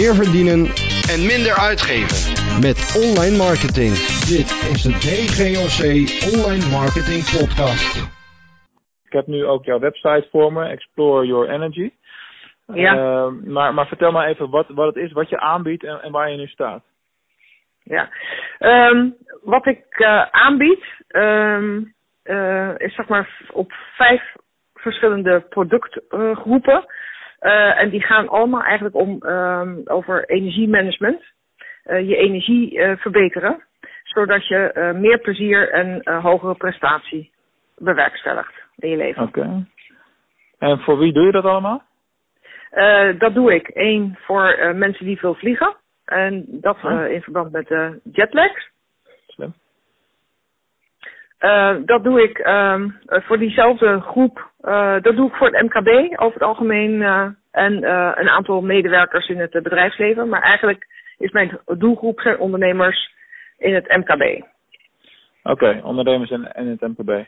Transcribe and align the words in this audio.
meer 0.00 0.14
verdienen 0.22 0.60
en 1.12 1.20
minder 1.32 1.54
uitgeven. 1.70 2.18
met 2.66 2.78
online 3.04 3.36
marketing. 3.46 3.92
Dit 4.32 4.48
is 4.72 4.80
de 4.86 4.94
DGOC 5.04 5.80
Online 6.34 6.66
Marketing 6.78 7.22
Podcast. 7.36 7.92
Ik 9.08 9.12
heb 9.18 9.26
nu 9.26 9.44
ook 9.44 9.64
jouw 9.64 9.78
website 9.78 10.26
voor 10.30 10.52
me, 10.52 10.64
Explore 10.64 11.26
Your 11.26 11.50
Energy. 11.50 11.90
Ja. 12.66 12.92
Eh, 12.94 13.28
maar, 13.44 13.74
maar 13.74 13.86
vertel 13.86 14.12
maar 14.12 14.28
even 14.28 14.50
wat, 14.50 14.68
wat 14.68 14.86
het 14.94 15.04
is, 15.04 15.12
wat 15.12 15.28
je 15.28 15.40
aanbiedt 15.40 15.84
en, 15.84 16.02
en 16.02 16.12
waar 16.12 16.30
je 16.30 16.36
nu 16.36 16.46
staat. 16.46 16.82
Ja. 17.82 18.10
Ehm, 18.58 19.10
wat 19.42 19.66
ik 19.66 19.84
eh, 19.88 20.22
aanbied 20.30 20.84
ehm, 21.08 21.82
eh, 22.22 22.72
is 22.76 22.94
zeg 22.94 23.08
maar 23.08 23.46
op 23.52 23.72
vijf 23.96 24.22
verschillende 24.74 25.40
productgroepen. 25.40 26.84
Eh, 27.44 27.80
en 27.80 27.90
die 27.90 28.02
gaan 28.02 28.28
allemaal 28.28 28.62
eigenlijk 28.62 28.94
om 28.94 29.22
ehm, 29.22 29.76
over 29.84 30.28
energiemanagement. 30.28 31.22
Eh, 31.82 32.08
je 32.08 32.16
energie 32.16 32.78
eh, 32.78 32.96
verbeteren. 32.96 33.62
Zodat 34.02 34.46
je 34.46 34.92
meer 34.96 35.18
plezier 35.18 35.70
en 35.70 36.00
hogere 36.20 36.54
prestatie 36.54 37.30
bewerkstelligt 37.78 38.52
in 38.76 38.90
je 38.90 38.96
leven. 38.96 39.22
Oké. 39.22 39.66
En 40.58 40.78
voor 40.78 40.98
wie 40.98 41.12
doe 41.12 41.26
je 41.26 41.32
dat 41.32 41.44
allemaal? 41.44 41.82
Dat 43.18 43.34
doe 43.34 43.54
ik. 43.54 43.70
Eén 43.74 44.18
voor 44.20 44.72
mensen 44.74 45.06
die 45.06 45.18
veel 45.18 45.34
vliegen. 45.34 45.76
En 46.04 46.44
dat 46.48 46.76
in 47.08 47.22
verband 47.22 47.52
met 47.52 47.98
jetlags. 48.12 48.70
Eh, 51.44 51.76
dat 51.84 52.04
doe 52.04 52.22
ik 52.22 52.38
eh, 52.38 52.80
voor 53.06 53.38
diezelfde 53.38 54.00
groep. 54.00 54.50
eh, 54.60 54.96
dat 55.02 55.16
doe 55.16 55.28
ik 55.28 55.34
voor 55.34 55.46
het 55.46 55.62
MKB 55.62 56.20
over 56.20 56.34
het 56.34 56.42
algemeen. 56.42 57.02
eh, 57.02 57.28
en 57.50 57.72
een 58.20 58.28
aantal 58.28 58.62
medewerkers 58.62 59.28
in 59.28 59.38
het 59.38 59.50
bedrijfsleven. 59.50 60.28
Maar 60.28 60.42
eigenlijk 60.42 60.86
is 61.18 61.30
mijn 61.30 61.58
doelgroep 61.66 62.20
zijn 62.20 62.38
ondernemers 62.38 63.14
in 63.58 63.74
het 63.74 63.88
MKB. 63.88 64.44
Oké, 65.42 65.80
ondernemers 65.84 66.30
en, 66.30 66.54
en 66.54 66.66
het 66.66 66.80
MKB. 66.80 67.24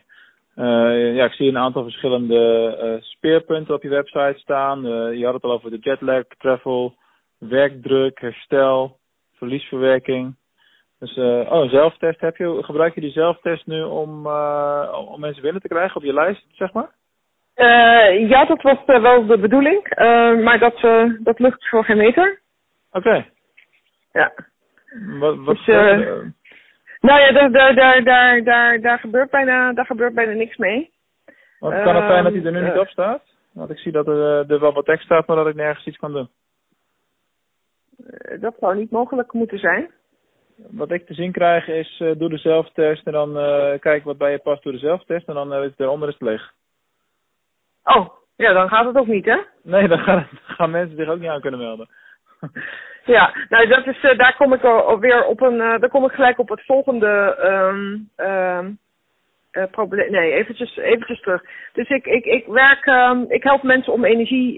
Ja, 1.16 1.24
ik 1.24 1.32
zie 1.32 1.48
een 1.48 1.58
aantal 1.58 1.82
verschillende 1.82 2.98
speerpunten 3.00 3.74
op 3.74 3.82
je 3.82 3.88
website 3.88 4.38
staan. 4.38 4.82
Je 5.18 5.24
had 5.24 5.34
het 5.34 5.42
al 5.42 5.52
over 5.52 5.70
de 5.70 5.78
jetlag, 5.80 6.24
travel, 6.38 6.94
werkdruk, 7.38 8.20
herstel, 8.20 8.96
verliesverwerking. 9.34 10.34
Dus, 10.98 11.16
eh, 11.16 11.52
oh, 11.52 11.62
een 11.62 11.68
zelftest 11.68 12.20
heb 12.20 12.36
je. 12.36 12.58
Gebruik 12.62 12.94
je 12.94 13.00
die 13.00 13.10
zelftest 13.10 13.66
nu 13.66 13.82
om, 13.82 14.26
eh, 14.26 15.06
om 15.10 15.20
mensen 15.20 15.42
binnen 15.42 15.62
te 15.62 15.68
krijgen 15.68 15.96
op 15.96 16.02
je 16.02 16.12
lijst, 16.12 16.46
zeg 16.52 16.72
maar? 16.72 16.90
Eh, 17.54 18.28
ja, 18.28 18.44
dat 18.44 18.62
was 18.62 18.78
wel 18.84 19.26
de 19.26 19.38
bedoeling. 19.38 19.94
Maar 20.42 20.58
dat, 20.58 20.80
dat 21.24 21.38
lukt 21.38 21.68
voor 21.68 21.84
geen 21.84 21.96
meter. 21.96 22.40
Oké. 22.92 23.26
Ja. 24.12 24.32
Wat, 25.18 25.36
wat, 25.36 25.56
Dus, 25.56 25.66
Nou 27.00 27.20
ja, 27.20 27.32
daar, 27.32 27.52
daar, 27.52 27.74
daar, 27.74 28.04
daar, 28.04 28.44
daar, 28.44 28.80
daar, 28.80 28.98
gebeurt, 28.98 29.30
bijna, 29.30 29.72
daar 29.72 29.86
gebeurt 29.86 30.14
bijna 30.14 30.32
niks 30.32 30.56
mee. 30.56 30.90
wat 31.58 31.82
kan 31.82 31.96
het 31.96 32.10
zijn 32.10 32.24
dat 32.24 32.32
hij 32.32 32.44
er 32.44 32.52
nu 32.52 32.58
ehm, 32.58 32.66
niet 32.66 32.78
op 32.78 32.88
staat? 32.88 33.22
Want 33.52 33.70
ik 33.70 33.78
zie 33.78 33.92
dat 33.92 34.06
er, 34.06 34.50
er 34.50 34.60
wel 34.60 34.72
wat 34.72 34.84
tekst 34.84 35.04
staat, 35.04 35.26
maar 35.26 35.36
dat 35.36 35.46
ik 35.46 35.54
nergens 35.54 35.86
iets 35.86 35.96
kan 35.96 36.12
doen. 36.12 36.28
Dat 38.40 38.54
zou 38.60 38.76
niet 38.76 38.90
mogelijk 38.90 39.32
moeten 39.32 39.58
zijn. 39.58 39.90
Wat 40.56 40.90
ik 40.90 41.06
te 41.06 41.14
zien 41.14 41.32
krijg 41.32 41.68
is, 41.68 42.00
eh, 42.00 42.10
doe 42.18 42.28
de 42.28 42.38
zelftest 42.38 43.06
en 43.06 43.12
dan 43.12 43.38
eh, 43.38 43.78
kijk 43.80 44.04
wat 44.04 44.18
bij 44.18 44.30
je 44.30 44.38
past, 44.38 44.62
doe 44.62 44.72
de 44.72 44.78
zelftest 44.78 45.28
en 45.28 45.34
dan 45.34 45.52
eh, 45.52 45.62
is 45.62 45.70
het 45.70 45.80
eronder 45.80 46.08
is 46.08 46.20
leeg. 46.20 46.52
Oh, 47.84 48.08
ja, 48.36 48.52
dan 48.52 48.68
gaat 48.68 48.86
het 48.86 48.96
ook 48.96 49.06
niet, 49.06 49.24
hè? 49.24 49.36
Nee, 49.62 49.88
dan 49.88 49.98
gaan, 49.98 50.28
gaan 50.56 50.70
mensen 50.70 50.96
zich 50.96 51.08
ook 51.08 51.18
niet 51.18 51.30
aan 51.30 51.40
kunnen 51.40 51.60
melden. 51.60 51.88
Ja, 53.04 53.34
nou, 53.48 53.66
dat 53.66 53.86
is, 53.86 54.00
daar 54.16 54.36
kom 54.36 54.52
ik 54.52 54.64
al, 54.64 54.80
al 54.80 54.98
weer 54.98 55.24
op 55.24 55.40
een, 55.40 55.58
daar 55.58 55.88
kom 55.88 56.04
ik 56.04 56.12
gelijk 56.12 56.38
op 56.38 56.48
het 56.48 56.64
volgende 56.64 57.36
ehm 57.40 57.96
ehm 58.16 58.70
eh, 59.50 59.64
probleem. 59.70 60.10
Nee, 60.10 60.32
eventjes, 60.32 60.76
eventjes 60.76 61.20
terug. 61.20 61.42
Dus 61.72 61.88
ik, 61.88 62.06
ik, 62.06 62.24
ik 62.24 62.46
werk, 62.46 62.86
ehm, 62.86 63.24
ik 63.28 63.42
help 63.42 63.62
mensen 63.62 63.92
om 63.92 64.04
energie, 64.04 64.54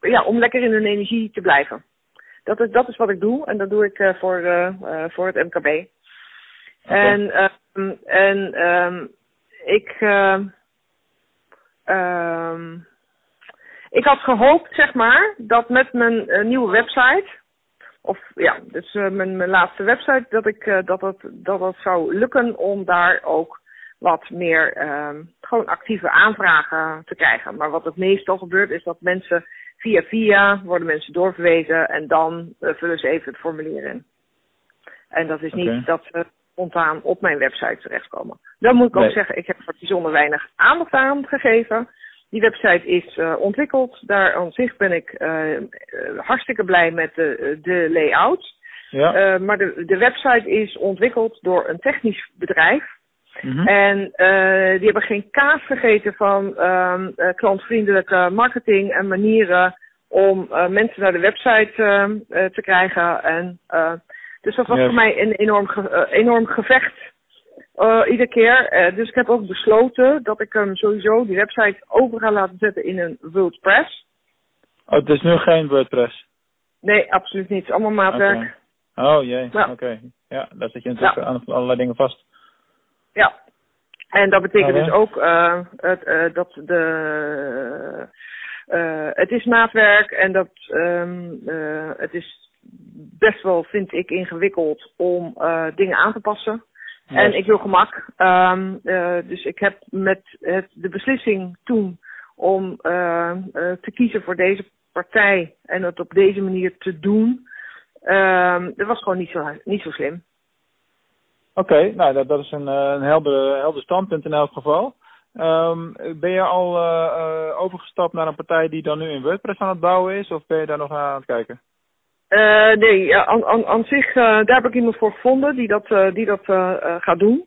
ja, 0.00 0.24
om 0.24 0.38
lekker 0.38 0.62
in 0.62 0.72
hun 0.72 0.86
energie 0.86 1.30
te 1.30 1.40
blijven. 1.40 1.84
Dat 2.46 2.60
is, 2.60 2.70
dat 2.70 2.88
is 2.88 2.96
wat 2.96 3.10
ik 3.10 3.20
doe 3.20 3.46
en 3.46 3.56
dat 3.58 3.70
doe 3.70 3.84
ik 3.84 3.98
eh, 3.98 4.14
voor, 4.14 4.38
eh, 4.38 4.66
eh, 4.66 5.10
voor 5.10 5.26
het 5.26 5.34
MKB. 5.34 5.86
En, 6.84 7.30
ehm, 7.30 7.94
en 8.04 8.54
ehm, 8.54 9.06
ik, 9.64 9.96
ehm, 11.84 12.76
ik 13.90 14.04
had 14.04 14.18
gehoopt, 14.18 14.74
zeg 14.74 14.94
maar, 14.94 15.34
dat 15.36 15.68
met 15.68 15.92
mijn 15.92 16.48
nieuwe 16.48 16.70
website, 16.70 17.26
of 18.00 18.18
ja, 18.34 18.58
dus 18.62 18.92
mijn, 18.92 19.36
mijn 19.36 19.50
laatste 19.50 19.82
website, 19.82 20.26
dat 20.28 20.46
ik 20.46 20.82
dat, 20.84 21.00
het, 21.00 21.18
dat 21.22 21.60
het 21.60 21.76
zou 21.76 22.14
lukken 22.14 22.58
om 22.58 22.84
daar 22.84 23.20
ook 23.24 23.60
wat 23.98 24.30
meer 24.30 24.72
gewoon 25.40 25.66
actieve 25.66 26.10
aanvragen 26.10 27.02
te 27.04 27.14
krijgen. 27.14 27.56
Maar 27.56 27.70
wat 27.70 27.84
het 27.84 27.96
meestal 27.96 28.38
gebeurt 28.38 28.70
is 28.70 28.82
dat 28.82 29.00
mensen 29.00 29.44
via 29.86 30.02
via 30.02 30.62
worden 30.64 30.86
mensen 30.86 31.12
doorverwezen 31.12 31.88
en 31.88 32.06
dan 32.06 32.54
eh, 32.60 32.74
vullen 32.74 32.98
ze 32.98 33.08
even 33.08 33.32
het 33.32 33.40
formulier 33.40 33.84
in. 33.84 34.04
En 35.08 35.26
dat 35.26 35.42
is 35.42 35.52
niet 35.52 35.86
dat 35.86 36.04
ze 36.12 36.26
spontaan 36.52 37.02
op 37.02 37.20
mijn 37.20 37.38
website 37.38 37.78
terechtkomen. 37.80 38.38
Dan 38.58 38.76
moet 38.76 38.88
ik 38.88 38.96
ook 38.96 39.02
Nee. 39.02 39.12
zeggen, 39.12 39.36
ik 39.36 39.46
heb 39.46 39.58
er 39.58 39.74
bijzonder 39.80 40.12
weinig 40.12 40.48
aandacht 40.56 40.92
aan 40.92 41.26
gegeven. 41.26 41.88
Die 42.30 42.40
website 42.40 42.86
is 42.86 43.16
eh, 43.16 43.34
ontwikkeld. 43.38 43.98
Daar 44.06 44.34
aan 44.34 44.52
zich 44.52 44.76
ben 44.76 44.92
ik 44.92 45.10
eh, 45.10 45.56
hartstikke 46.16 46.64
blij 46.64 46.90
met 46.90 47.14
de, 47.14 47.58
de 47.62 47.88
layout. 47.92 48.54
Ja. 48.90 49.38
Maar 49.38 49.58
de, 49.58 49.84
de 49.86 49.96
website 49.96 50.50
is 50.50 50.76
ontwikkeld 50.76 51.38
door 51.42 51.68
een 51.68 51.78
technisch 51.78 52.30
bedrijf. 52.38 52.95
Mhm. 53.42 53.66
En 53.66 54.12
eh, 54.12 54.74
die 54.76 54.84
hebben 54.84 55.02
geen 55.02 55.30
kaas 55.30 55.62
gegeten 55.66 56.14
van 56.14 56.56
eh, 56.56 57.04
klantvriendelijke 57.34 58.28
marketing 58.32 58.90
en 58.92 59.08
manieren 59.08 59.74
om 60.08 60.46
eh, 60.50 60.66
mensen 60.68 61.02
naar 61.02 61.12
de 61.12 61.18
website 61.18 61.72
ehm, 61.76 62.16
eh, 62.28 62.44
te 62.44 62.60
krijgen. 62.62 63.22
En, 63.24 63.58
dus 64.40 64.56
dat 64.56 64.66
was 64.66 64.78
voor 64.78 64.94
mij 64.94 65.20
een 65.22 65.32
enorm, 65.32 65.66
ge- 65.66 66.06
enorm 66.10 66.46
gevecht. 66.46 66.94
iedere 68.10 68.28
keer. 68.28 68.92
Dus 68.94 69.08
ik 69.08 69.14
heb 69.14 69.28
ook 69.28 69.46
besloten 69.46 70.22
dat 70.22 70.40
ik 70.40 70.52
hem 70.52 70.76
sowieso 70.76 71.26
die 71.26 71.36
website 71.36 71.76
over 71.88 72.20
ga 72.20 72.32
laten 72.32 72.56
zetten 72.58 72.84
in 72.84 72.98
een 72.98 73.18
WordPress. 73.20 74.06
Oh, 74.86 74.98
het 74.98 75.08
is 75.08 75.20
nu 75.20 75.36
geen 75.36 75.68
WordPress. 75.68 76.26
Nee, 76.80 77.12
absoluut 77.12 77.48
niet. 77.48 77.70
Allemaal 77.70 77.90
maatwerk. 77.90 78.54
Oh 78.94 79.24
jee, 79.24 79.48
Ja. 79.52 79.70
oké. 79.70 80.00
Ja, 80.28 80.48
daar 80.54 80.68
zit 80.70 80.82
je 80.82 80.88
natuurlijk 80.88 81.16
Ja. 81.16 81.24
aan 81.24 81.42
allerlei 81.46 81.78
dingen 81.78 81.94
vast. 81.94 82.24
Ja. 83.16 83.32
En 84.08 84.30
dat 84.30 84.42
betekent 84.42 84.74
dus 84.74 84.90
ook 84.90 85.16
eh, 85.16 85.60
het, 85.76 86.02
eh, 86.04 86.34
dat 86.34 86.52
de. 86.54 88.08
eh, 88.66 89.08
het 89.12 89.30
is 89.30 89.44
maatwerk 89.44 90.10
en 90.10 90.32
dat 90.32 90.48
eh, 90.66 91.90
het 91.96 92.14
is 92.14 92.50
best 93.18 93.42
wel, 93.42 93.64
vind 93.64 93.92
ik, 93.92 94.10
ingewikkeld 94.10 94.92
om 94.96 95.34
dingen 95.74 95.96
aan 95.96 96.12
te 96.12 96.20
passen. 96.20 96.64
En 97.06 97.32
ik 97.36 97.46
wil 97.46 97.58
gemak. 97.58 98.06
Eh, 98.16 98.58
dus 99.24 99.44
ik 99.44 99.58
heb 99.58 99.76
met 99.86 100.20
het, 100.40 100.66
de 100.72 100.88
beslissing 100.88 101.56
toen 101.64 101.98
om 102.36 102.76
te 102.76 103.90
kiezen 103.94 104.22
voor 104.22 104.36
deze 104.36 104.64
partij 104.92 105.54
en 105.64 105.82
het 105.82 106.00
op 106.00 106.10
deze 106.14 106.40
manier 106.40 106.78
te 106.78 106.98
doen. 106.98 107.48
ehm, 108.02 108.70
dat 108.76 108.86
was 108.86 109.02
gewoon 109.02 109.18
niet 109.18 109.30
zo, 109.30 109.50
niet 109.64 109.82
zo 109.82 109.90
slim. 109.90 110.22
Oké, 111.58 111.92
nou 111.94 112.12
dat, 112.12 112.28
dat 112.28 112.40
is 112.40 112.50
een, 112.52 112.68
eh, 112.68 112.92
een 112.94 113.02
helder, 113.02 113.56
helder 113.56 113.82
standpunt 113.82 114.24
in 114.24 114.32
elk 114.32 114.52
geval. 114.52 114.94
Ehm, 115.34 115.92
ben 116.20 116.30
je 116.30 116.40
al 116.40 116.76
eh, 116.76 117.06
eh, 117.06 117.60
overgestapt 117.60 118.12
naar 118.12 118.26
een 118.26 118.34
partij 118.34 118.68
die 118.68 118.82
dan 118.82 118.98
nu 118.98 119.10
in 119.10 119.22
WordPress 119.22 119.60
aan 119.60 119.68
het 119.68 119.80
bouwen 119.80 120.14
is, 120.14 120.30
of 120.30 120.46
ben 120.46 120.58
je 120.58 120.66
daar 120.66 120.78
nog 120.78 120.92
aan 120.92 121.14
het 121.14 121.24
kijken? 121.24 121.60
Eh, 122.28 122.72
nee, 122.72 123.16
aan, 123.16 123.44
aan, 123.44 123.66
aan 123.66 123.84
zich, 123.84 124.06
eh, 124.08 124.14
daar 124.14 124.56
heb 124.56 124.64
ik 124.64 124.74
iemand 124.74 124.96
voor 124.96 125.12
gevonden 125.12 125.56
die 125.56 125.68
dat, 125.68 125.86
eh, 125.86 126.12
die 126.12 126.26
dat 126.26 126.42
eh, 126.44 126.72
eh, 126.82 126.96
gaat 127.00 127.18
doen. 127.18 127.46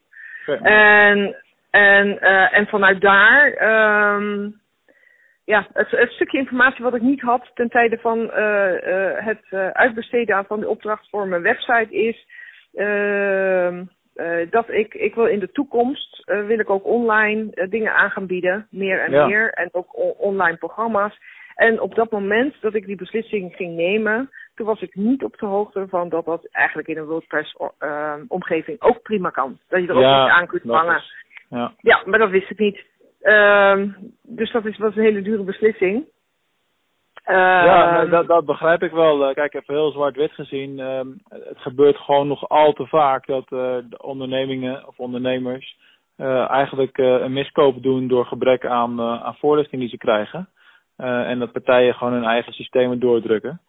En, 0.62 1.36
en, 1.70 2.22
eh, 2.22 2.58
en 2.58 2.68
vanuit 2.68 3.02
daar, 3.02 3.54
ehm, 3.54 4.50
ja, 5.46 5.68
het, 5.74 5.92
het 5.92 6.12
stukje 6.12 6.38
informatie 6.38 6.84
wat 6.84 6.96
ik 6.96 7.02
niet 7.02 7.22
had 7.22 7.52
ten 7.54 7.70
tijde 7.70 7.98
van 7.98 8.32
eh, 8.32 9.16
eh, 9.18 9.26
het 9.26 9.46
eh, 9.50 9.68
uitbesteden 9.68 10.46
van 10.46 10.60
de 10.60 10.70
opdracht 10.70 11.10
voor 11.10 11.28
mijn 11.28 11.42
website 11.42 11.96
is 11.96 12.28
ehm, 12.74 13.84
eh, 14.20 14.52
dat 14.52 14.70
ik, 14.70 14.94
ik 14.94 15.16
wil 15.16 15.26
in 15.26 15.40
de 15.40 15.52
toekomst, 15.52 16.24
eh, 16.26 16.46
wil 16.46 16.60
ik 16.60 16.70
ook 16.70 16.86
online 16.86 17.52
eh, 17.54 17.70
dingen 17.70 17.94
aan 17.96 18.10
gaan 18.10 18.26
bieden, 18.26 18.68
meer 18.72 19.00
en 19.00 19.12
Ja. 19.12 19.26
meer, 19.26 19.52
en 19.54 19.70
ook 19.72 20.20
online 20.20 20.58
programma's. 20.58 21.18
En 21.56 21.82
op 21.82 21.96
dat 21.96 22.12
moment 22.12 22.56
dat 22.62 22.74
ik 22.74 22.86
die 22.86 22.96
beslissing 22.96 23.56
ging 23.56 23.76
nemen, 23.76 24.30
toen 24.56 24.66
was 24.66 24.82
ik 24.82 24.96
niet 24.96 25.24
op 25.24 25.38
de 25.38 25.46
hoogte 25.46 25.88
van 25.88 26.10
dat 26.10 26.26
dat 26.26 26.48
eigenlijk 26.52 26.88
in 26.88 26.98
een 26.98 27.06
WordPress 27.06 27.58
omgeving 28.28 28.82
ook 28.82 29.02
prima 29.02 29.30
kan. 29.30 29.60
Dat 29.70 29.82
je 29.82 29.88
er 29.88 29.96
ook 29.96 30.02
Ja, 30.02 30.24
iets 30.26 30.34
aan 30.34 30.48
kunt 30.48 30.66
is- 30.66 31.14
Ja. 31.50 31.74
Ja, 31.80 32.02
maar 32.06 32.20
dat 32.20 32.30
wist 32.30 32.50
ik 32.50 32.60
niet. 32.60 32.86
Ehm, 33.22 33.88
dus 34.22 34.52
dat 34.52 34.66
is, 34.66 34.78
was 34.78 34.96
een 34.96 35.04
hele 35.04 35.22
dure 35.22 35.44
beslissing. 35.44 36.06
Ja, 37.34 37.88
Ehm, 37.88 38.00
nee, 38.02 38.10
dat, 38.10 38.28
dat 38.28 38.46
begrijp 38.46 38.84
ik 38.84 38.92
wel. 38.92 39.28
Eh, 39.28 39.34
Kijk, 39.34 39.54
even 39.54 39.74
heel 39.74 39.92
zwart-wit 39.92 40.32
gezien. 40.32 40.80
ehm, 40.80 41.08
het 41.30 41.58
gebeurt 41.58 41.98
gewoon 41.98 42.28
nog 42.28 42.50
al 42.50 42.74
te 42.74 42.88
vaak 42.88 43.26
dat 43.26 43.44
eh, 43.44 43.78
de 43.90 43.98
ondernemingen 44.02 44.88
of 44.88 44.98
ondernemers 45.00 45.78
eh, 46.18 46.50
eigenlijk 46.50 46.98
een 46.98 47.34
miskoop 47.34 47.84
doen 47.84 48.08
door 48.08 48.26
gebrek 48.26 48.66
aan, 48.66 49.02
aan 49.02 49.36
voorlichting 49.40 49.82
die 49.82 49.90
ze 49.90 49.98
krijgen. 49.98 50.50
En 50.98 51.40
dat 51.40 51.52
partijen 51.52 51.94
gewoon 51.94 52.14
hun 52.14 52.24
eigen 52.24 52.54
systemen 52.54 53.00
doordrukken. 53.00 53.62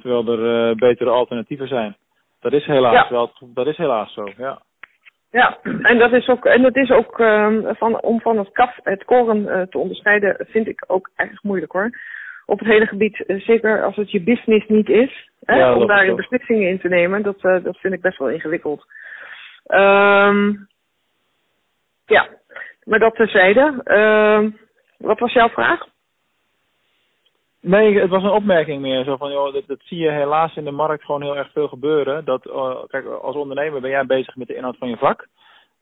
Terwijl 0.00 0.26
er 0.40 0.76
betere 0.76 1.10
alternatieven 1.10 1.68
zijn. 1.68 1.96
Dat 2.40 2.52
is 2.52 2.64
helaas 2.66 2.92
Ja. 2.94 3.06
wel, 3.10 3.30
dat 3.54 3.66
is 3.66 3.76
helaas 3.76 4.12
zo, 4.12 4.24
ja. 4.36 4.58
Ja, 5.30 5.58
en 5.82 5.98
dat 5.98 6.12
is 6.12 6.28
ook, 6.28 6.44
en 6.44 6.62
dat 6.62 6.76
is 6.76 6.90
ook 6.90 7.18
ehm, 7.20 7.74
van, 7.74 8.02
om 8.02 8.20
van 8.20 8.38
het 8.38 8.52
kaf 8.52 8.78
het 8.82 9.04
koren 9.04 9.68
te 9.70 9.78
onderscheiden, 9.78 10.46
vind 10.48 10.66
ik 10.68 10.84
ook 10.86 11.10
erg 11.16 11.42
moeilijk 11.42 11.72
hoor. 11.72 11.90
Op 12.48 12.58
het 12.58 12.68
hele 12.68 12.86
gebied, 12.86 13.24
eh, 13.26 13.40
zeker 13.40 13.84
als 13.84 13.96
het 13.96 14.10
je 14.10 14.22
business 14.22 14.66
niet 14.66 14.88
is, 14.88 15.30
hè, 15.44 15.56
Ja, 15.56 15.74
om 15.74 15.86
daarin 15.86 16.16
beslissingen 16.16 16.68
in 16.68 16.80
te 16.80 16.88
nemen, 16.88 17.22
dat, 17.22 17.36
eh, 17.44 17.62
dat 17.62 17.76
vind 17.76 17.94
ik 17.94 18.00
best 18.00 18.18
wel 18.18 18.30
ingewikkeld. 18.30 18.84
Ehm 19.66 20.54
ja, 22.06 22.28
maar 22.84 22.98
dat 22.98 23.14
terzijde. 23.14 23.80
Ehm 23.84 24.50
wat 24.98 25.18
was 25.18 25.32
jouw 25.32 25.48
vraag? 25.48 25.86
Nee, 27.60 28.00
het 28.00 28.10
was 28.10 28.22
een 28.22 28.30
opmerking 28.30 28.80
meer. 28.80 29.04
Zo 29.04 29.16
van, 29.16 29.30
joh, 29.30 29.52
dat, 29.52 29.66
dat 29.66 29.80
zie 29.82 29.98
je 29.98 30.10
helaas 30.10 30.56
in 30.56 30.64
de 30.64 30.70
markt 30.70 31.04
gewoon 31.04 31.22
heel 31.22 31.36
erg 31.36 31.52
veel 31.52 31.68
gebeuren. 31.68 32.24
Dat, 32.24 32.46
eh, 32.46 32.76
kijk, 32.86 33.06
als 33.06 33.36
ondernemer 33.36 33.80
ben 33.80 33.90
jij 33.90 34.06
bezig 34.06 34.36
met 34.36 34.46
de 34.46 34.54
inhoud 34.54 34.76
van 34.76 34.88
je 34.88 34.96
vak. 34.96 35.26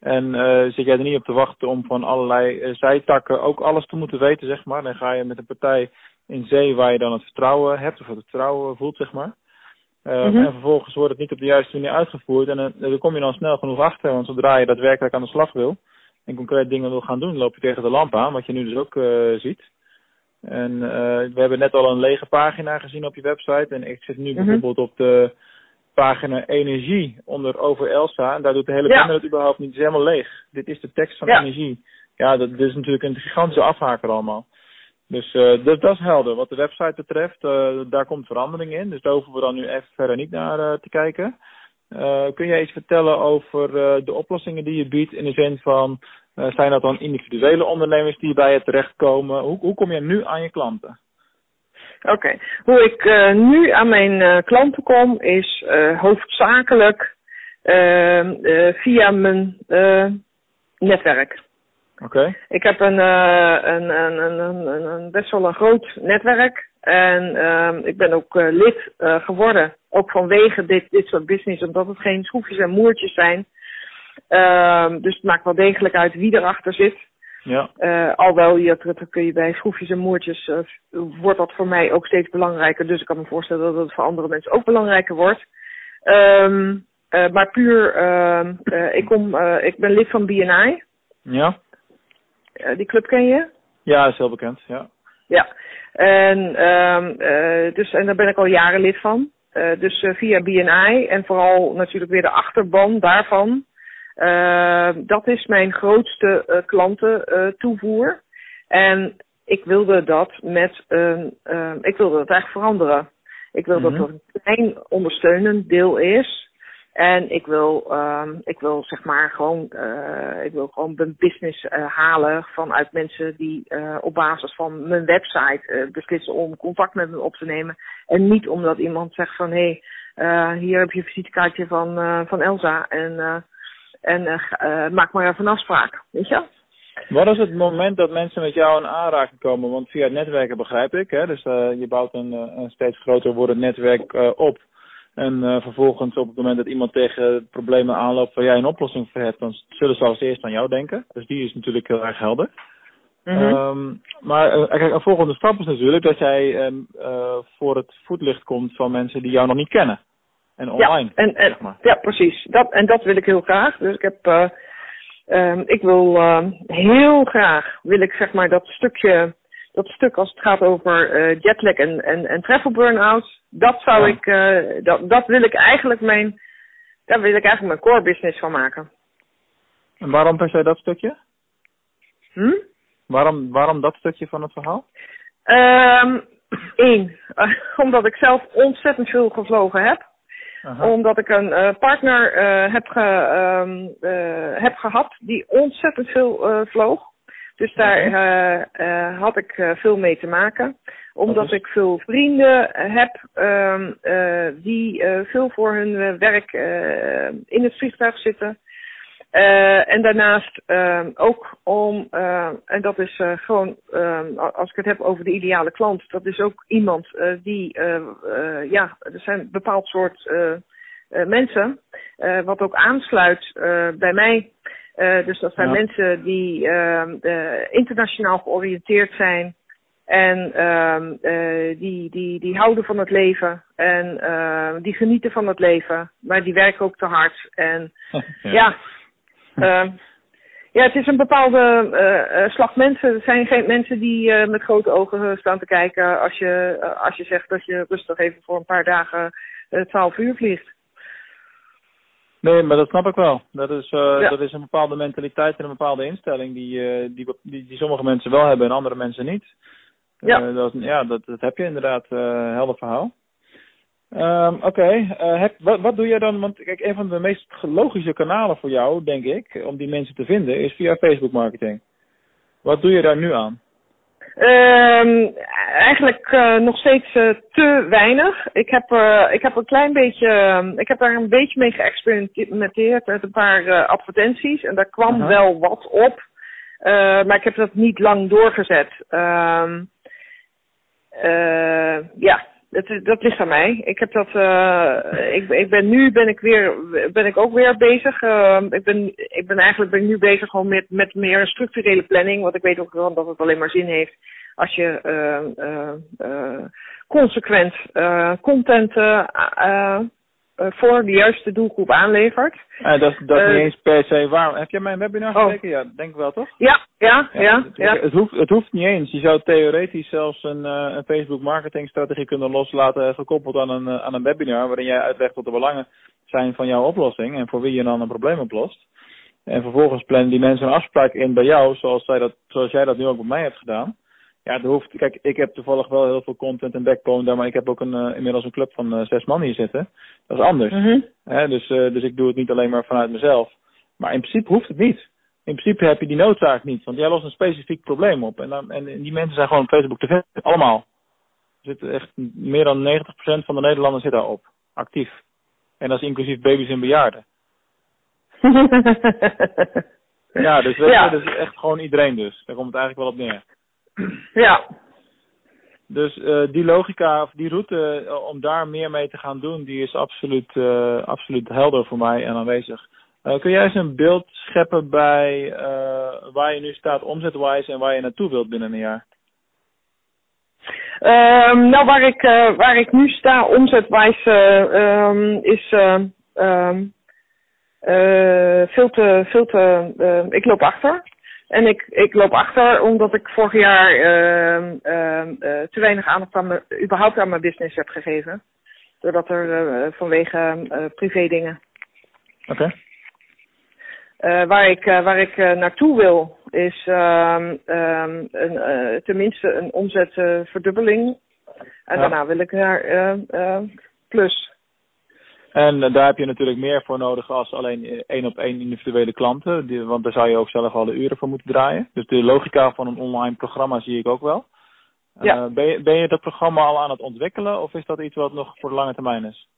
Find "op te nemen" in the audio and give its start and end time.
127.20-127.76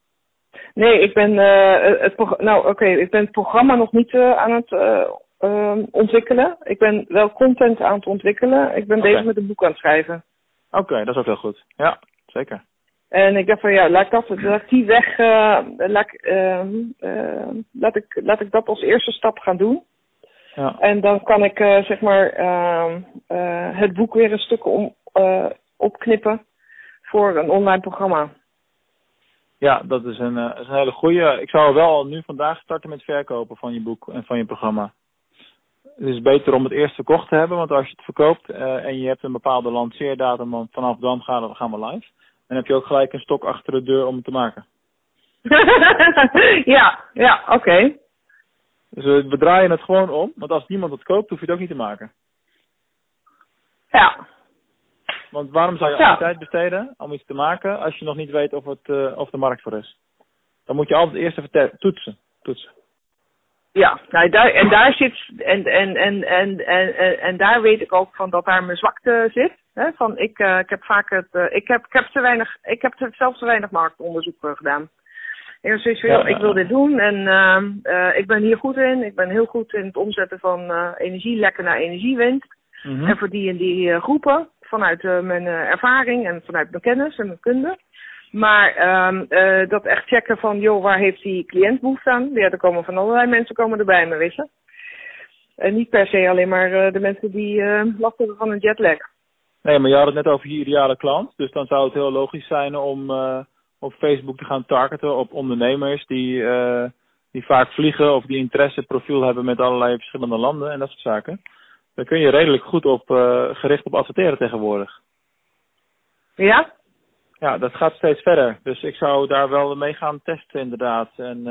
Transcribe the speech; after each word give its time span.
Nee, 0.74 1.00
ik 1.00 1.14
ben, 1.14 1.32
uh, 1.32 2.00
het, 2.00 2.40
nou, 2.40 2.58
oké, 2.58 2.68
okay, 2.68 2.94
ik 2.94 3.10
ben 3.10 3.20
het 3.20 3.30
programma 3.30 3.74
nog 3.74 3.92
niet 3.92 4.14
aan 4.14 4.52
het 4.52 4.72
ontwikkelen. 5.90 6.56
Ik 6.62 6.78
ben 6.78 7.04
wel 7.08 7.32
content 7.32 7.80
aan 7.80 7.94
het 7.94 8.06
ontwikkelen. 8.06 8.76
Ik 8.76 8.86
ben 8.86 8.98
okay. 8.98 9.10
bezig 9.10 9.26
met 9.26 9.36
een 9.36 9.46
boek 9.46 9.62
aan 9.62 9.70
het 9.70 9.78
schrijven. 9.78 10.24
Oké, 10.70 10.82
okay, 10.82 11.04
dat 11.04 11.14
is 11.14 11.20
ook 11.20 11.26
heel 11.26 11.36
goed. 11.36 11.64
Ja, 11.76 11.98
zeker. 12.26 12.64
En 13.08 13.36
ik 13.36 13.46
dacht 13.46 13.60
van 13.60 13.72
ja, 13.72 13.90
laat 13.90 14.04
ik, 14.04 14.10
dat, 14.10 14.28
laat 14.28 14.62
ik 14.62 14.68
die 14.68 14.84
weg, 14.84 15.18
uh, 15.18 15.58
laat, 15.76 16.12
ik, 16.12 16.26
uh, 16.26 16.64
uh, 17.00 17.48
laat, 17.72 17.96
ik, 17.96 18.20
laat 18.24 18.40
ik 18.40 18.50
dat 18.50 18.66
als 18.66 18.82
eerste 18.82 19.12
stap 19.12 19.38
gaan 19.38 19.56
doen. 19.56 19.82
Ja. 20.54 20.76
En 20.78 21.00
dan 21.00 21.22
kan 21.22 21.44
ik 21.44 21.58
uh, 21.58 21.82
zeg 21.82 22.00
maar 22.00 22.34
het 23.74 23.92
boek 23.92 24.14
weer 24.14 24.32
een 24.32 24.38
stuk 24.38 24.66
om, 24.66 24.94
opknippen 25.76 26.42
voor 27.02 27.36
een 27.36 27.50
online 27.50 27.80
programma. 27.80 28.28
Ja, 29.58 29.82
dat 29.84 30.04
is 30.04 30.18
een, 30.18 30.36
is 30.36 30.68
een 30.68 30.74
hele 30.74 30.92
goede. 30.92 31.38
Ik 31.40 31.50
zou 31.50 31.74
wel 31.74 32.06
nu 32.06 32.22
vandaag 32.26 32.60
starten 32.60 32.90
met 32.90 33.02
verkopen 33.02 33.56
van 33.56 33.72
je 33.72 33.80
boek 33.80 34.08
en 34.08 34.24
van 34.24 34.36
je 34.36 34.44
programma. 34.44 34.92
Het 35.82 36.08
is 36.08 36.22
beter 36.22 36.54
om 36.54 36.64
het 36.64 36.72
eerst 36.72 36.94
verkocht 36.94 37.28
te 37.28 37.34
hebben, 37.34 37.56
want 37.56 37.70
als 37.70 37.84
je 37.84 37.92
het 37.96 38.04
verkoopt 38.04 38.50
en 38.50 39.00
je 39.00 39.08
hebt 39.08 39.22
een 39.22 39.32
bepaalde 39.32 39.70
lanceerdatum, 39.70 40.68
vanaf 40.70 40.98
dan 40.98 41.20
gaan 41.20 41.48
we, 41.48 41.54
gaan 41.54 41.70
we 41.70 41.86
live. 41.86 42.06
En 42.48 42.56
heb 42.56 42.66
je 42.66 42.74
ook 42.74 42.86
gelijk 42.86 43.12
een 43.12 43.20
stok 43.20 43.44
achter 43.44 43.72
de 43.72 43.82
deur 43.82 44.06
om 44.06 44.14
het 44.14 44.24
te 44.24 44.30
maken. 44.30 44.66
ja, 46.76 47.04
ja, 47.12 47.42
oké. 47.42 47.54
Okay. 47.54 47.98
Dus 48.90 49.04
we, 49.04 49.38
draaien 49.38 49.70
het 49.70 49.82
gewoon 49.82 50.10
om, 50.10 50.32
want 50.36 50.50
als 50.50 50.66
niemand 50.66 50.92
het 50.92 51.02
koopt, 51.02 51.30
hoef 51.30 51.38
je 51.38 51.44
het 51.44 51.54
ook 51.54 51.60
niet 51.60 51.68
te 51.68 51.74
maken. 51.74 52.12
Ja. 53.90 54.26
Want 55.30 55.50
waarom 55.50 55.76
zou 55.76 55.90
je 55.90 55.96
ja. 55.96 56.02
altijd 56.02 56.18
tijd 56.18 56.38
besteden 56.38 56.94
om 56.96 57.12
iets 57.12 57.24
te 57.24 57.34
maken 57.34 57.80
als 57.80 57.96
je 57.96 58.04
nog 58.04 58.16
niet 58.16 58.30
weet 58.30 58.52
of, 58.52 58.64
het, 58.64 58.88
uh, 58.88 59.18
of 59.18 59.30
de 59.30 59.36
markt 59.36 59.62
voor 59.62 59.78
is? 59.78 59.96
Dan 60.64 60.76
moet 60.76 60.88
je 60.88 60.94
altijd 60.94 61.16
eerst 61.16 61.38
even 61.38 61.78
toetsen. 61.78 62.18
toetsen. 62.42 62.72
Ja, 63.72 64.00
nou, 64.10 64.28
daar, 64.28 64.50
en 64.50 64.68
daar 64.68 64.92
zit 64.92 65.14
en, 65.38 65.64
en, 65.64 65.96
en, 65.96 66.24
en, 66.24 66.66
en, 66.66 67.20
en 67.20 67.36
daar 67.36 67.62
weet 67.62 67.80
ik 67.80 67.92
ook 67.92 68.14
van 68.14 68.30
dat 68.30 68.44
daar 68.44 68.64
mijn 68.64 68.78
zwakte 68.78 69.30
zit. 69.32 69.52
Hè, 69.78 69.92
van 69.94 70.18
ik, 70.18 70.38
uh, 70.38 70.58
ik 70.58 70.70
heb 70.70 70.84
vaak 70.84 71.10
het, 71.10 71.28
uh, 71.32 71.44
ik 71.48 71.68
heb, 71.68 71.86
ik 71.86 71.92
heb 71.92 72.04
te 72.04 72.20
weinig, 72.20 72.56
ik 72.62 72.82
heb 72.82 72.92
te, 72.92 73.08
zelf 73.12 73.38
te 73.38 73.44
weinig 73.44 73.70
marktonderzoek 73.70 74.44
uh, 74.44 74.50
gedaan. 74.54 74.88
Ik 75.62 75.78
zoiets 75.78 76.00
van, 76.00 76.10
ja, 76.10 76.26
ik 76.26 76.36
wil 76.36 76.52
dit 76.52 76.68
doen 76.68 76.98
en 76.98 77.16
uh, 77.82 78.18
ik 78.18 78.26
ben 78.26 78.42
hier 78.42 78.56
goed 78.56 78.76
in. 78.76 79.02
Ik 79.02 79.14
ben 79.14 79.28
heel 79.28 79.44
goed 79.44 79.72
in 79.72 79.84
het 79.84 79.96
omzetten 79.96 80.38
van 80.38 80.72
energielekken 80.96 81.64
naar 81.64 81.76
energiewinst. 81.76 82.56
Mm 82.82 82.98
-hmm. 82.98 83.08
En 83.08 83.16
voor 83.16 83.28
die 83.28 83.48
en 83.48 83.56
die 83.56 84.00
groepen, 84.00 84.48
vanuit 84.60 85.02
mijn 85.02 85.46
ervaring 85.46 86.26
en 86.26 86.42
vanuit 86.44 86.70
mijn 86.70 86.82
kennis 86.82 87.18
en 87.18 87.26
mijn 87.26 87.40
kunde. 87.40 87.78
Maar 88.30 88.68
um, 89.08 89.26
uh, 89.28 89.68
dat 89.68 89.84
echt 89.84 90.06
checken 90.06 90.38
van, 90.38 90.60
joh, 90.60 90.82
waar 90.82 90.98
heeft 90.98 91.22
die 91.22 91.44
cliënt 91.44 91.80
behoefte 91.80 92.10
aan? 92.10 92.30
Ja, 92.32 92.50
er 92.50 92.56
komen 92.56 92.84
van 92.84 92.96
allerlei 92.96 93.26
mensen 93.26 93.54
komen 93.54 93.78
erbij 93.78 94.06
me, 94.06 94.16
weet 94.16 94.34
je. 94.34 94.48
En 95.56 95.74
niet 95.74 95.90
per 95.90 96.06
se 96.06 96.28
alleen 96.28 96.48
maar 96.48 96.70
uh, 96.70 96.92
de 96.92 97.00
mensen 97.00 97.30
die 97.30 97.60
uh, 97.60 97.82
last 97.98 98.18
hebben 98.18 98.36
van 98.36 98.50
een 98.50 98.58
jetlag. 98.58 98.98
Nee, 99.68 99.78
maar 99.78 99.90
je 99.90 99.96
had 99.96 100.06
het 100.06 100.14
net 100.14 100.26
over 100.26 100.48
je 100.48 100.58
ideale 100.58 100.96
klant. 100.96 101.32
Dus 101.36 101.50
dan 101.50 101.66
zou 101.66 101.84
het 101.84 101.92
heel 101.92 102.12
logisch 102.12 102.46
zijn 102.46 102.76
om 102.76 103.10
uh, 103.10 103.38
op 103.78 103.92
Facebook 103.92 104.36
te 104.36 104.44
gaan 104.44 104.66
targeten 104.66 105.16
op 105.16 105.32
ondernemers 105.32 106.06
die, 106.06 106.34
uh, 106.34 106.84
die 107.32 107.44
vaak 107.44 107.72
vliegen 107.72 108.14
of 108.14 108.24
die 108.24 108.36
interesseprofiel 108.36 109.22
hebben 109.22 109.44
met 109.44 109.60
allerlei 109.60 109.96
verschillende 109.96 110.36
landen 110.36 110.72
en 110.72 110.78
dat 110.78 110.88
soort 110.88 111.00
zaken. 111.00 111.42
Daar 111.94 112.04
kun 112.04 112.18
je 112.18 112.28
redelijk 112.28 112.64
goed 112.64 112.84
op 112.84 113.10
uh, 113.10 113.48
gericht 113.52 113.84
op 113.84 113.94
adverteren 113.94 114.38
tegenwoordig. 114.38 115.00
Ja? 116.34 116.72
Ja, 117.38 117.58
dat 117.58 117.74
gaat 117.74 117.94
steeds 117.94 118.22
verder. 118.22 118.58
Dus 118.62 118.82
ik 118.82 118.94
zou 118.94 119.26
daar 119.26 119.48
wel 119.48 119.76
mee 119.76 119.94
gaan 119.94 120.20
testen 120.22 120.60
inderdaad. 120.60 121.10
En, 121.16 121.46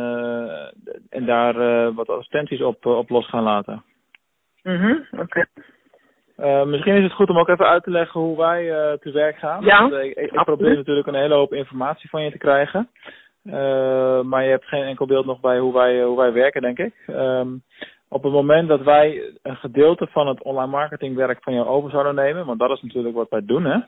en 1.10 1.26
daar 1.26 1.54
wat 1.94 2.10
advertenties 2.10 2.62
op, 2.62 2.86
op 2.86 3.10
los 3.10 3.30
gaan 3.30 3.44
laten. 3.44 3.84
Mhm, 4.64 4.92
oké. 5.12 5.22
Okay. 5.22 5.46
Uh, 6.38 6.64
misschien 6.64 6.96
is 6.96 7.04
het 7.04 7.14
goed 7.14 7.30
om 7.30 7.38
ook 7.38 7.48
even 7.48 7.68
uit 7.68 7.84
te 7.84 7.92
leggen 7.92 8.22
hoe 8.22 8.38
wij 8.38 8.64
uh, 8.64 8.94
te 8.94 9.12
werk 9.12 9.38
gaan. 9.38 9.64
Ja, 9.64 9.82
Want, 9.82 9.94
uh, 9.94 10.04
ik, 10.04 10.16
ik 10.16 10.44
probeer 10.44 10.76
natuurlijk 10.76 11.08
een 11.08 11.16
hele 11.16 11.34
hoop 11.34 11.54
informatie 11.54 12.10
van 12.10 12.24
je 12.24 12.32
te 12.32 12.38
krijgen. 12.38 12.90
maar 14.30 14.44
je 14.44 14.50
hebt 14.50 14.66
geen 14.66 14.84
enkel 14.84 15.06
beeld 15.06 15.26
nog 15.26 15.40
bij 15.40 15.60
hoe 15.60 15.74
wij, 15.74 16.04
hoe 16.04 16.18
wij 16.18 16.32
werken, 16.34 16.62
denk 16.62 16.80
ik. 16.80 16.94
Um, 17.08 17.64
op 18.10 18.24
het 18.24 18.32
moment 18.32 18.68
dat 18.68 18.82
wij 18.82 19.34
een 19.44 19.56
gedeelte 19.56 20.08
van 20.08 20.28
het 20.28 20.44
online 20.44 20.72
marketingwerk 20.72 21.44
van 21.44 21.54
jou 21.54 21.68
over 21.68 21.90
zouden 21.90 22.16
nemen, 22.16 22.46
want 22.46 22.60
dat 22.60 22.72
is 22.72 22.82
natuurlijk 22.82 23.16
wat 23.16 23.30
wij 23.30 23.46
doen, 23.46 23.66
hè. 23.66 23.80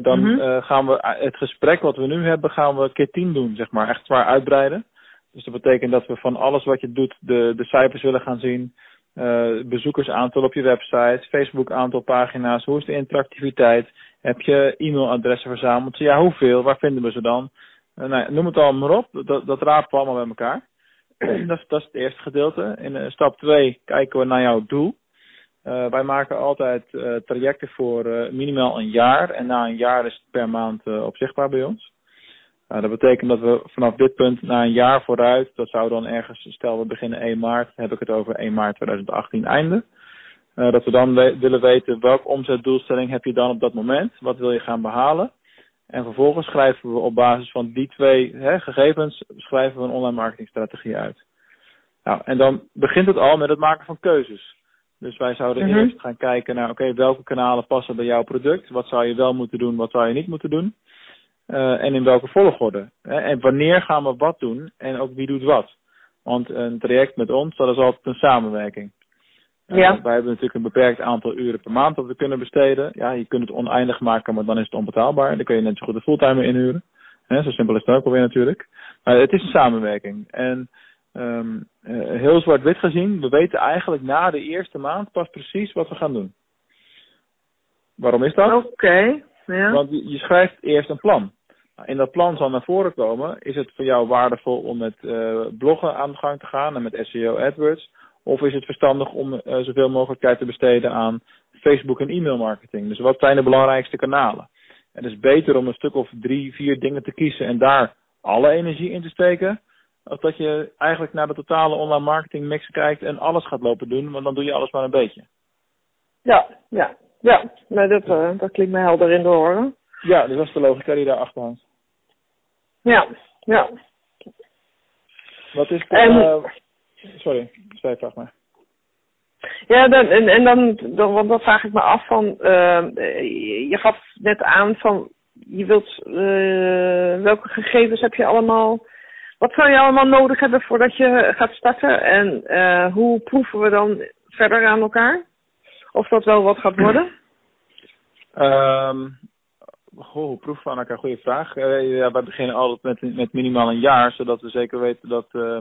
dan 0.00 0.18
mm 0.18 0.38
-hmm. 0.38 0.62
gaan 0.62 0.86
we 0.86 0.98
het 1.00 1.36
gesprek 1.36 1.80
wat 1.80 1.96
we 1.96 2.06
nu 2.06 2.26
hebben, 2.26 2.50
gaan 2.50 2.76
we 2.76 2.92
keer 2.92 3.10
tien 3.10 3.32
doen, 3.32 3.54
zeg 3.56 3.70
maar. 3.70 3.88
Echt 3.88 4.06
zwaar 4.06 4.24
uitbreiden. 4.24 4.84
Dus 5.32 5.44
dat 5.44 5.54
betekent 5.54 5.92
dat 5.92 6.06
we 6.06 6.16
van 6.16 6.36
alles 6.36 6.64
wat 6.64 6.80
je 6.80 6.92
doet 6.92 7.16
de, 7.20 7.52
de 7.56 7.64
cijfers 7.64 8.02
willen 8.02 8.20
gaan 8.20 8.38
zien. 8.38 8.74
Uh, 9.14 9.64
bezoekersaantal 9.64 10.42
op 10.42 10.54
je 10.54 10.62
website, 10.62 11.26
Facebook 11.28 11.72
aantal 11.72 12.00
pagina's, 12.00 12.64
hoe 12.64 12.78
is 12.78 12.84
de 12.84 12.92
interactiviteit, 12.92 13.88
heb 14.20 14.40
je 14.40 14.74
e-mailadressen 14.76 15.50
verzameld, 15.50 15.98
ja 15.98 16.20
hoeveel, 16.20 16.62
waar 16.62 16.78
vinden 16.78 17.02
we 17.02 17.10
ze 17.10 17.20
dan? 17.20 17.50
Uh, 17.96 18.06
nou, 18.06 18.32
noem 18.32 18.46
het 18.46 18.56
allemaal 18.56 18.88
maar 18.88 18.98
op, 18.98 19.08
dat, 19.26 19.46
dat 19.46 19.58
we 19.58 19.86
allemaal 19.90 20.14
bij 20.14 20.26
elkaar. 20.26 20.68
dat, 21.48 21.58
is, 21.58 21.64
dat 21.68 21.80
is 21.80 21.86
het 21.86 21.94
eerste 21.94 22.22
gedeelte. 22.22 22.76
In 22.80 22.94
uh, 22.94 23.10
stap 23.10 23.38
2 23.38 23.80
kijken 23.84 24.18
we 24.18 24.26
naar 24.26 24.42
jouw 24.42 24.64
doel. 24.66 24.96
wij 25.62 26.02
maken 26.02 26.38
altijd 26.38 26.84
trajecten 27.26 27.68
voor 27.68 28.04
minimaal 28.30 28.78
een 28.78 28.90
jaar 28.90 29.30
en 29.30 29.46
na 29.46 29.66
een 29.66 29.76
jaar 29.76 30.06
is 30.06 30.12
het 30.12 30.30
per 30.30 30.48
maand 30.48 30.86
op 30.86 31.16
zichtbaar 31.16 31.48
bij 31.48 31.64
ons. 31.64 31.91
Nou, 32.72 32.84
dat 32.84 32.98
betekent 33.00 33.30
dat 33.30 33.40
we 33.40 33.60
vanaf 33.64 33.94
dit 33.94 34.14
punt 34.14 34.42
na 34.42 34.62
een 34.62 34.72
jaar 34.72 35.02
vooruit, 35.02 35.50
dat 35.54 35.68
zou 35.68 35.88
dan 35.88 36.06
ergens, 36.06 36.46
stel 36.50 36.78
we 36.78 36.84
beginnen 36.86 37.20
1 37.20 37.38
maart, 37.38 37.72
heb 37.76 37.92
ik 37.92 37.98
het 37.98 38.10
over 38.10 38.34
1 38.34 38.54
maart 38.54 38.74
2018 38.74 39.44
einde. 39.44 39.84
Uh, 40.56 40.72
dat 40.72 40.84
we 40.84 40.90
dan 40.90 41.14
we 41.14 41.38
willen 41.38 41.60
weten 41.60 42.00
welke 42.00 42.28
omzetdoelstelling 42.28 43.10
heb 43.10 43.24
je 43.24 43.32
dan 43.32 43.50
op 43.50 43.60
dat 43.60 43.74
moment, 43.74 44.12
wat 44.20 44.38
wil 44.38 44.52
je 44.52 44.60
gaan 44.60 44.80
behalen. 44.80 45.30
En 45.86 46.04
vervolgens 46.04 46.46
schrijven 46.46 46.92
we 46.92 46.98
op 46.98 47.14
basis 47.14 47.50
van 47.50 47.72
die 47.72 47.88
twee 47.88 48.36
hè, 48.36 48.60
gegevens, 48.60 49.24
schrijven 49.36 49.78
we 49.80 49.84
een 49.86 49.94
online 49.94 50.16
marketingstrategie 50.16 50.96
uit. 50.96 51.24
Nou, 52.04 52.20
en 52.24 52.38
dan 52.38 52.62
begint 52.72 53.06
het 53.06 53.16
al 53.16 53.36
met 53.36 53.48
het 53.48 53.58
maken 53.58 53.84
van 53.84 54.00
keuzes. 54.00 54.54
Dus 54.98 55.16
wij 55.16 55.34
zouden 55.34 55.68
Mhm. 55.68 55.78
eerst 55.78 56.00
gaan 56.00 56.16
kijken 56.16 56.54
naar, 56.54 56.70
oké, 56.70 56.94
welke 56.94 57.22
kanalen 57.22 57.66
passen 57.66 57.96
bij 57.96 58.04
jouw 58.04 58.22
product? 58.22 58.68
Wat 58.68 58.86
zou 58.88 59.06
je 59.06 59.14
wel 59.14 59.34
moeten 59.34 59.58
doen, 59.58 59.76
wat 59.76 59.90
zou 59.90 60.08
je 60.08 60.14
niet 60.14 60.26
moeten 60.26 60.50
doen? 60.50 60.74
Uh, 61.52 61.84
en 61.84 61.94
in 61.94 62.04
welke 62.04 62.28
volgorde. 62.28 62.90
Hè? 63.02 63.20
En 63.20 63.40
wanneer 63.40 63.82
gaan 63.82 64.04
we 64.04 64.14
wat 64.16 64.38
doen 64.38 64.72
en 64.76 65.00
ook 65.00 65.14
wie 65.14 65.26
doet 65.26 65.42
wat. 65.42 65.76
Want 66.22 66.50
een 66.50 66.78
traject 66.78 67.16
met 67.16 67.30
ons, 67.30 67.56
dat 67.56 67.68
is 67.68 67.76
altijd 67.76 68.06
een 68.06 68.14
samenwerking. 68.14 68.92
Uh, 69.66 69.78
Ja. 69.78 70.02
wij 70.02 70.12
hebben 70.12 70.30
natuurlijk 70.30 70.54
een 70.54 70.72
beperkt 70.72 71.00
aantal 71.00 71.36
uren 71.36 71.60
per 71.60 71.72
maand 71.72 71.96
dat 71.96 72.06
we 72.06 72.16
kunnen 72.16 72.38
besteden. 72.38 72.90
Ja, 72.92 73.10
je 73.10 73.24
kunt 73.24 73.48
het 73.48 73.56
oneindig 73.56 74.00
maken, 74.00 74.34
maar 74.34 74.44
dan 74.44 74.58
is 74.58 74.64
het 74.64 74.74
onbetaalbaar. 74.74 75.36
Dan 75.36 75.44
kun 75.44 75.56
je 75.56 75.62
net 75.62 75.78
zo 75.78 75.86
goed 75.86 75.94
een 75.94 76.00
fulltimer 76.00 76.44
inhuren. 76.44 76.82
Hè, 77.26 77.42
zo 77.42 77.50
simpel 77.50 77.76
is 77.76 77.84
het 77.84 77.94
ook 77.96 78.04
alweer 78.04 78.20
natuurlijk. 78.20 78.68
Maar 79.04 79.16
het 79.16 79.32
is 79.32 79.42
een 79.42 79.48
samenwerking. 79.48 80.30
En 80.30 80.68
um, 81.12 81.68
uh, 81.82 82.20
heel 82.20 82.40
zwart-wit 82.40 82.78
gezien, 82.78 83.20
we 83.20 83.28
weten 83.28 83.58
eigenlijk 83.58 84.02
na 84.02 84.30
de 84.30 84.40
eerste 84.40 84.78
maand 84.78 85.12
pas 85.12 85.28
precies 85.30 85.72
wat 85.72 85.88
we 85.88 85.94
gaan 85.94 86.12
doen. 86.12 86.32
Waarom 87.94 88.24
is 88.24 88.34
dat? 88.34 88.52
Oké, 88.52 88.66
okay. 88.66 89.24
ja. 89.46 89.70
Want 89.70 89.90
je, 89.90 90.08
je 90.08 90.18
schrijft 90.18 90.56
eerst 90.60 90.90
een 90.90 90.98
plan. 90.98 91.32
Nou, 91.76 91.88
in 91.88 91.96
dat 91.96 92.10
plan 92.10 92.36
zal 92.36 92.50
naar 92.50 92.62
voren 92.62 92.94
komen, 92.94 93.38
is 93.38 93.54
het 93.54 93.72
voor 93.74 93.84
jou 93.84 94.08
waardevol 94.08 94.58
om 94.58 94.78
met 94.78 94.94
uh, 95.00 95.46
bloggen 95.58 95.96
aan 95.96 96.10
de 96.10 96.16
gang 96.16 96.38
te 96.40 96.46
gaan 96.46 96.76
en 96.76 96.82
met 96.82 96.98
SEO 97.02 97.36
AdWords? 97.36 97.90
Of 98.22 98.40
is 98.40 98.54
het 98.54 98.64
verstandig 98.64 99.12
om 99.12 99.32
uh, 99.32 99.40
zoveel 99.44 99.90
mogelijk 99.90 100.20
tijd 100.20 100.38
te 100.38 100.44
besteden 100.44 100.90
aan 100.90 101.20
Facebook 101.50 102.00
en 102.00 102.08
e-mail 102.08 102.36
marketing? 102.36 102.88
Dus 102.88 102.98
wat 102.98 103.18
zijn 103.18 103.36
de 103.36 103.42
belangrijkste 103.42 103.96
kanalen? 103.96 104.48
Het 104.92 105.04
is 105.04 105.18
beter 105.18 105.56
om 105.56 105.66
een 105.66 105.74
stuk 105.74 105.94
of 105.94 106.10
drie, 106.20 106.54
vier 106.54 106.80
dingen 106.80 107.02
te 107.02 107.12
kiezen 107.12 107.46
en 107.46 107.58
daar 107.58 107.94
alle 108.20 108.50
energie 108.50 108.90
in 108.90 109.02
te 109.02 109.08
steken. 109.08 109.60
Als 110.04 110.20
dat 110.20 110.36
je 110.36 110.72
eigenlijk 110.78 111.12
naar 111.12 111.26
de 111.26 111.34
totale 111.34 111.74
online 111.74 112.04
marketing 112.04 112.44
mix 112.44 112.66
kijkt 112.66 113.02
en 113.02 113.18
alles 113.18 113.46
gaat 113.46 113.60
lopen 113.60 113.88
doen, 113.88 114.10
want 114.10 114.24
dan 114.24 114.34
doe 114.34 114.44
je 114.44 114.52
alles 114.52 114.70
maar 114.70 114.84
een 114.84 114.90
beetje. 114.90 115.24
Ja, 116.22 116.46
ja, 116.70 116.96
ja. 117.20 117.52
Nee, 117.68 117.88
dat, 117.88 118.06
uh, 118.06 118.30
dat 118.38 118.50
klinkt 118.50 118.72
me 118.72 118.78
helder 118.78 119.10
in 119.10 119.22
de 119.22 119.28
oren. 119.28 119.76
Ja, 120.02 120.26
dus 120.26 120.36
dat 120.36 120.46
is 120.46 120.52
de 120.52 120.60
logica 120.60 120.94
die 120.94 121.04
daarachter 121.04 121.42
hangt. 121.42 121.64
Ja, 122.82 123.06
ja. 123.40 123.70
Wat 125.52 125.70
is 125.70 125.84
de... 125.88 125.96
En- 125.96 126.16
Uh, 126.16 126.44
sorry, 127.16 127.50
zij 127.80 127.96
vraag 127.96 128.14
maar. 128.14 128.32
Ja, 129.66 129.88
dan, 129.88 130.06
en, 130.06 130.28
en 130.28 130.44
dan, 130.44 130.78
dan, 130.82 131.12
want 131.12 131.28
dan 131.28 131.40
vraag 131.40 131.64
ik 131.64 131.72
me 131.72 131.80
af 131.80 132.06
van, 132.06 132.24
uh, 132.40 132.80
je 133.70 133.78
gaf 133.80 133.98
net 134.14 134.42
aan 134.42 134.74
van, 134.74 135.08
je 135.32 135.66
wilt, 135.66 136.00
uh, 136.04 137.22
welke 137.22 137.48
gegevens 137.48 138.00
heb 138.00 138.14
je 138.14 138.26
allemaal, 138.26 138.86
wat 139.38 139.52
zou 139.52 139.70
je 139.70 139.78
allemaal 139.78 140.06
nodig 140.06 140.40
hebben 140.40 140.60
voordat 140.60 140.96
je 140.96 141.32
gaat 141.36 141.52
starten 141.52 142.02
en 142.02 142.42
uh, 142.46 142.92
hoe 142.92 143.20
proeven 143.20 143.60
we 143.60 143.70
dan 143.70 144.04
verder 144.28 144.66
aan 144.66 144.80
elkaar? 144.80 145.24
Of 145.92 146.08
dat 146.08 146.24
wel 146.24 146.42
wat 146.42 146.58
gaat 146.58 146.76
worden? 146.76 147.10
Um, 148.34 149.18
goh, 149.98 150.40
elkaar? 150.64 150.98
Goeie 150.98 151.16
vraag. 151.16 151.56
Uh, 151.56 151.96
ja, 151.96 152.10
wij 152.10 152.22
beginnen 152.22 152.54
altijd 152.54 153.00
met, 153.00 153.14
met 153.14 153.32
minimaal 153.32 153.68
een 153.68 153.80
jaar, 153.80 154.12
zodat 154.12 154.40
we 154.40 154.48
zeker 154.48 154.80
weten 154.80 155.08
dat, 155.08 155.26
uh, 155.32 155.58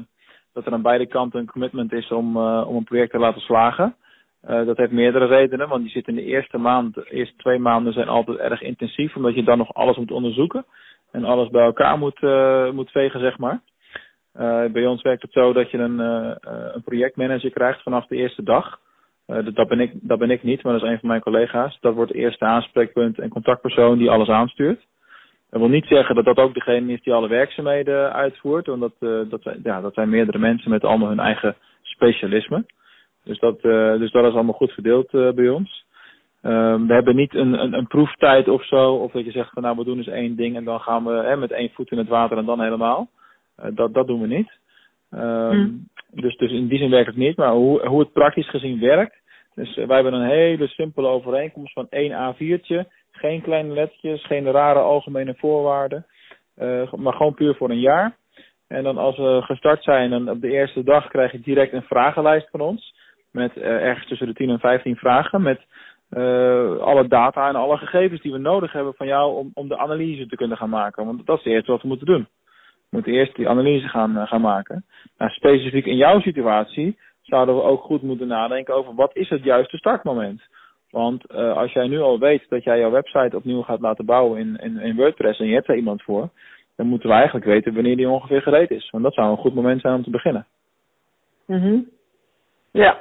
dat 0.54 0.66
er 0.66 0.74
aan 0.74 0.82
beide 0.82 1.06
kanten 1.06 1.40
een 1.40 1.52
commitment 1.52 1.92
is 1.92 2.12
om, 2.12 2.38
uh, 2.38 2.64
om 2.68 2.76
een 2.76 2.84
project 2.84 3.12
te 3.12 3.20
laten 3.20 3.42
slagen. 3.42 3.96
Dat 4.42 4.78
heeft 4.78 4.92
meerdere 4.92 5.26
redenen, 5.26 5.68
want 5.68 5.84
je 5.84 5.90
zit 5.90 6.08
in 6.08 6.16
de 6.16 6.26
eerste 6.26 6.58
maand, 6.58 6.94
de 6.94 7.10
eerste 7.10 7.36
twee 7.36 7.60
maanden 7.60 7.94
zijn 7.94 8.08
altijd 8.08 8.38
erg 8.38 8.62
intensief, 8.62 9.16
omdat 9.16 9.36
je 9.36 9.44
dan 9.44 9.58
nog 9.58 9.74
alles 9.74 9.98
moet 9.98 10.12
onderzoeken 10.12 10.66
en 11.12 11.24
alles 11.24 11.50
bij 11.50 11.64
elkaar 11.64 11.98
moet, 11.98 12.22
moet 12.74 12.92
vegen, 12.92 13.20
zeg 13.20 13.38
maar. 13.38 13.62
Bij 14.72 14.86
ons 14.86 15.02
werkt 15.02 15.22
het 15.22 15.32
zo 15.32 15.54
dat 15.54 15.72
je 15.72 15.78
een, 15.78 16.00
een 16.76 16.84
projectmanager 16.84 17.52
krijgt 17.52 17.82
vanaf 17.82 18.08
de 18.08 18.16
eerste 18.16 18.44
dag. 18.44 18.80
Uh, 19.32 19.54
dat, 19.54 19.68
ben 19.68 19.80
ik, 19.80 19.92
dat 19.94 20.20
ben 20.20 20.30
ik 20.30 20.44
niet, 20.44 20.64
maar 20.64 20.74
dat 20.74 20.82
is 20.82 20.90
een 20.90 21.00
van 21.00 21.10
mijn 21.10 21.22
collega's. 21.22 21.78
Dat 21.80 21.94
wordt 21.94 22.12
de 22.12 22.18
eerste 22.18 22.46
aanspreekpunt 22.46 23.20
en 23.20 23.30
contactpersoon 23.30 23.98
die 23.98 24.10
alles 24.10 24.28
aanstuurt. 24.28 24.86
Dat 25.50 25.60
wil 25.60 25.70
niet 25.70 25.86
zeggen 25.86 26.16
dat 26.16 26.26
dat 26.26 26.38
ook 26.38 26.54
degene 26.54 26.94
is 26.94 27.02
die 27.02 27.14
alle 27.14 27.28
werkzaamheden 27.28 28.14
uitvoert, 28.14 28.68
want 28.68 28.82
dat, 28.82 28.94
uh, 29.00 29.30
dat, 29.30 29.42
zijn, 29.42 29.60
ja, 29.64 29.82
dat 29.82 29.94
zijn 29.94 30.10
meerdere 30.10 30.38
mensen 30.38 30.72
met 30.72 30.84
allemaal 30.84 31.08
hun 31.08 31.20
eigen 31.20 31.56
specialisme. 31.82 32.66
Dus 33.24 33.40
dat, 33.40 33.64
uh, 33.64 33.98
dus 33.98 34.12
dat 34.12 34.26
is 34.26 34.34
allemaal 34.34 34.54
goed 34.54 34.72
verdeeld 34.72 35.12
bij 35.36 35.50
ons. 35.50 35.86
Um, 36.44 36.88
we 36.88 36.94
hebben 36.94 37.16
niet 37.16 37.36
een, 37.36 37.64
een, 37.64 37.74
een 37.74 37.88
proeftijd 37.88 38.48
of 38.48 38.66
zo, 38.66 38.94
of 38.94 39.12
dat 39.12 39.26
je 39.26 39.32
zegt 39.32 39.50
van 39.54 39.64
nou 39.64 39.78
we 39.78 39.84
doen 39.84 39.98
eens 39.98 40.08
één 40.08 40.36
ding 40.36 40.56
en 40.56 40.64
dan 40.64 40.80
gaan 40.80 41.04
we 41.04 41.12
hè, 41.12 41.38
met 41.38 41.52
één 41.52 41.70
voet 41.74 41.92
in 41.92 41.98
het 41.98 42.08
water 42.08 42.38
en 42.38 42.46
dan 42.46 42.62
helemaal. 42.62 43.10
Dat, 43.70 43.94
dat 43.94 44.08
doen 44.08 44.22
we 44.22 44.28
niet. 44.28 44.52
Um, 45.12 45.90
Hmm. 46.12 46.22
dus, 46.22 46.38
dus 46.38 46.52
in 46.52 46.68
die 46.68 46.78
zin 46.78 46.90
werkt 46.90 47.08
het 47.08 47.16
niet, 47.16 47.38
maar 47.38 47.52
hoe, 47.52 47.88
hoe 47.88 48.00
het 48.00 48.12
praktisch 48.12 48.50
gezien 48.50 48.80
werkt. 48.80 49.21
Dus 49.56 49.78
uh, 49.78 49.88
wij 49.88 49.96
hebben 49.96 50.14
een 50.14 50.30
hele 50.30 50.68
simpele 50.68 51.08
overeenkomst 51.08 51.74
van 51.74 51.88
één 51.90 52.12
A4'tje. 52.12 52.88
Geen 53.12 53.42
kleine 53.42 53.74
lettertjes, 53.74 54.26
geen 54.26 54.52
rare 54.52 54.80
algemene 54.80 55.36
voorwaarden. 55.38 56.06
Uh, 56.58 56.94
maar 56.94 57.14
gewoon 57.14 57.34
puur 57.34 57.56
voor 57.56 57.70
een 57.70 57.80
jaar. 57.80 58.16
En 58.68 58.84
dan 58.84 58.98
als 58.98 59.18
we 59.18 59.42
gestart 59.42 59.84
zijn, 59.84 60.10
dan 60.10 60.30
op 60.30 60.42
de 60.42 60.52
eerste 60.52 60.84
dag 60.84 61.08
krijg 61.08 61.32
je 61.32 61.40
direct 61.40 61.74
een 61.74 61.82
vragenlijst 61.82 62.50
van 62.50 62.60
ons. 62.60 62.96
Met 63.32 63.56
uh, 63.56 63.64
ergens 63.64 64.08
tussen 64.08 64.28
de 64.28 64.34
10 64.34 64.50
en 64.50 64.60
15 64.60 64.96
vragen. 64.96 65.42
Met 65.42 65.62
alle 66.82 67.08
data 67.08 67.48
en 67.48 67.56
alle 67.56 67.78
gegevens 67.78 68.22
die 68.22 68.32
we 68.32 68.38
nodig 68.38 68.72
hebben 68.72 68.94
van 68.94 69.08
jou 69.08 69.36
om, 69.36 69.52
om 69.54 69.68
de 69.68 69.78
analyse 69.78 70.28
te 70.28 70.36
kunnen 70.36 70.58
gaan 70.58 70.70
maken. 70.70 71.06
Want 71.06 71.26
dat 71.26 71.38
is 71.38 71.44
het 71.44 71.54
eerste 71.54 71.72
wat 71.72 71.82
we 71.82 71.88
moeten 71.88 72.06
doen. 72.06 72.28
We 72.90 72.98
moeten 72.98 73.14
eerst 73.14 73.36
die 73.36 73.50
analyse 73.50 73.88
gaan, 73.88 74.28
gaan 74.28 74.42
maken. 74.42 74.86
Nou, 75.18 75.32
specifiek 75.32 75.86
in 75.86 75.96
jouw 75.96 76.20
situatie 76.20 76.98
zouden 77.32 77.56
we 77.56 77.62
ook 77.62 77.82
goed 77.82 78.02
moeten 78.02 78.28
nadenken 78.28 78.74
over 78.76 78.96
wat 78.96 79.16
is 79.16 79.30
het 79.30 79.44
juiste 79.44 79.78
startmoment. 79.78 80.42
Want 80.90 81.24
uh, 81.32 81.58
als 81.58 81.72
jij 81.72 81.88
nu 81.88 82.00
al 82.00 82.20
weet 82.20 82.46
dat 82.50 82.64
jij 82.64 82.80
jouw 82.80 82.92
website 82.92 83.36
opnieuw 83.36 83.62
gaat 83.62 83.80
laten 83.80 84.06
bouwen 84.06 84.40
in, 84.40 84.58
in, 84.62 84.78
in 84.78 84.96
WordPress 84.96 85.40
en 85.40 85.48
je 85.48 85.54
hebt 85.54 85.68
er 85.68 85.76
iemand 85.76 86.04
voor, 86.04 86.30
dan 86.76 86.88
moeten 86.88 87.10
we 87.10 87.16
eigenlijk 87.16 87.46
weten 87.46 87.74
wanneer 87.74 87.96
die 87.96 88.10
ongeveer 88.10 88.42
gereed 88.42 88.72
is. 88.72 88.90
Want 88.90 89.04
dat 89.04 89.14
zou 89.14 89.30
een 89.30 89.38
goed 89.38 89.54
moment 89.54 89.82
zijn 89.82 89.96
om 89.96 90.04
te 90.04 90.10
beginnen. 90.10 90.46
Mm-hmm. 91.46 91.90
Ja. 92.72 93.00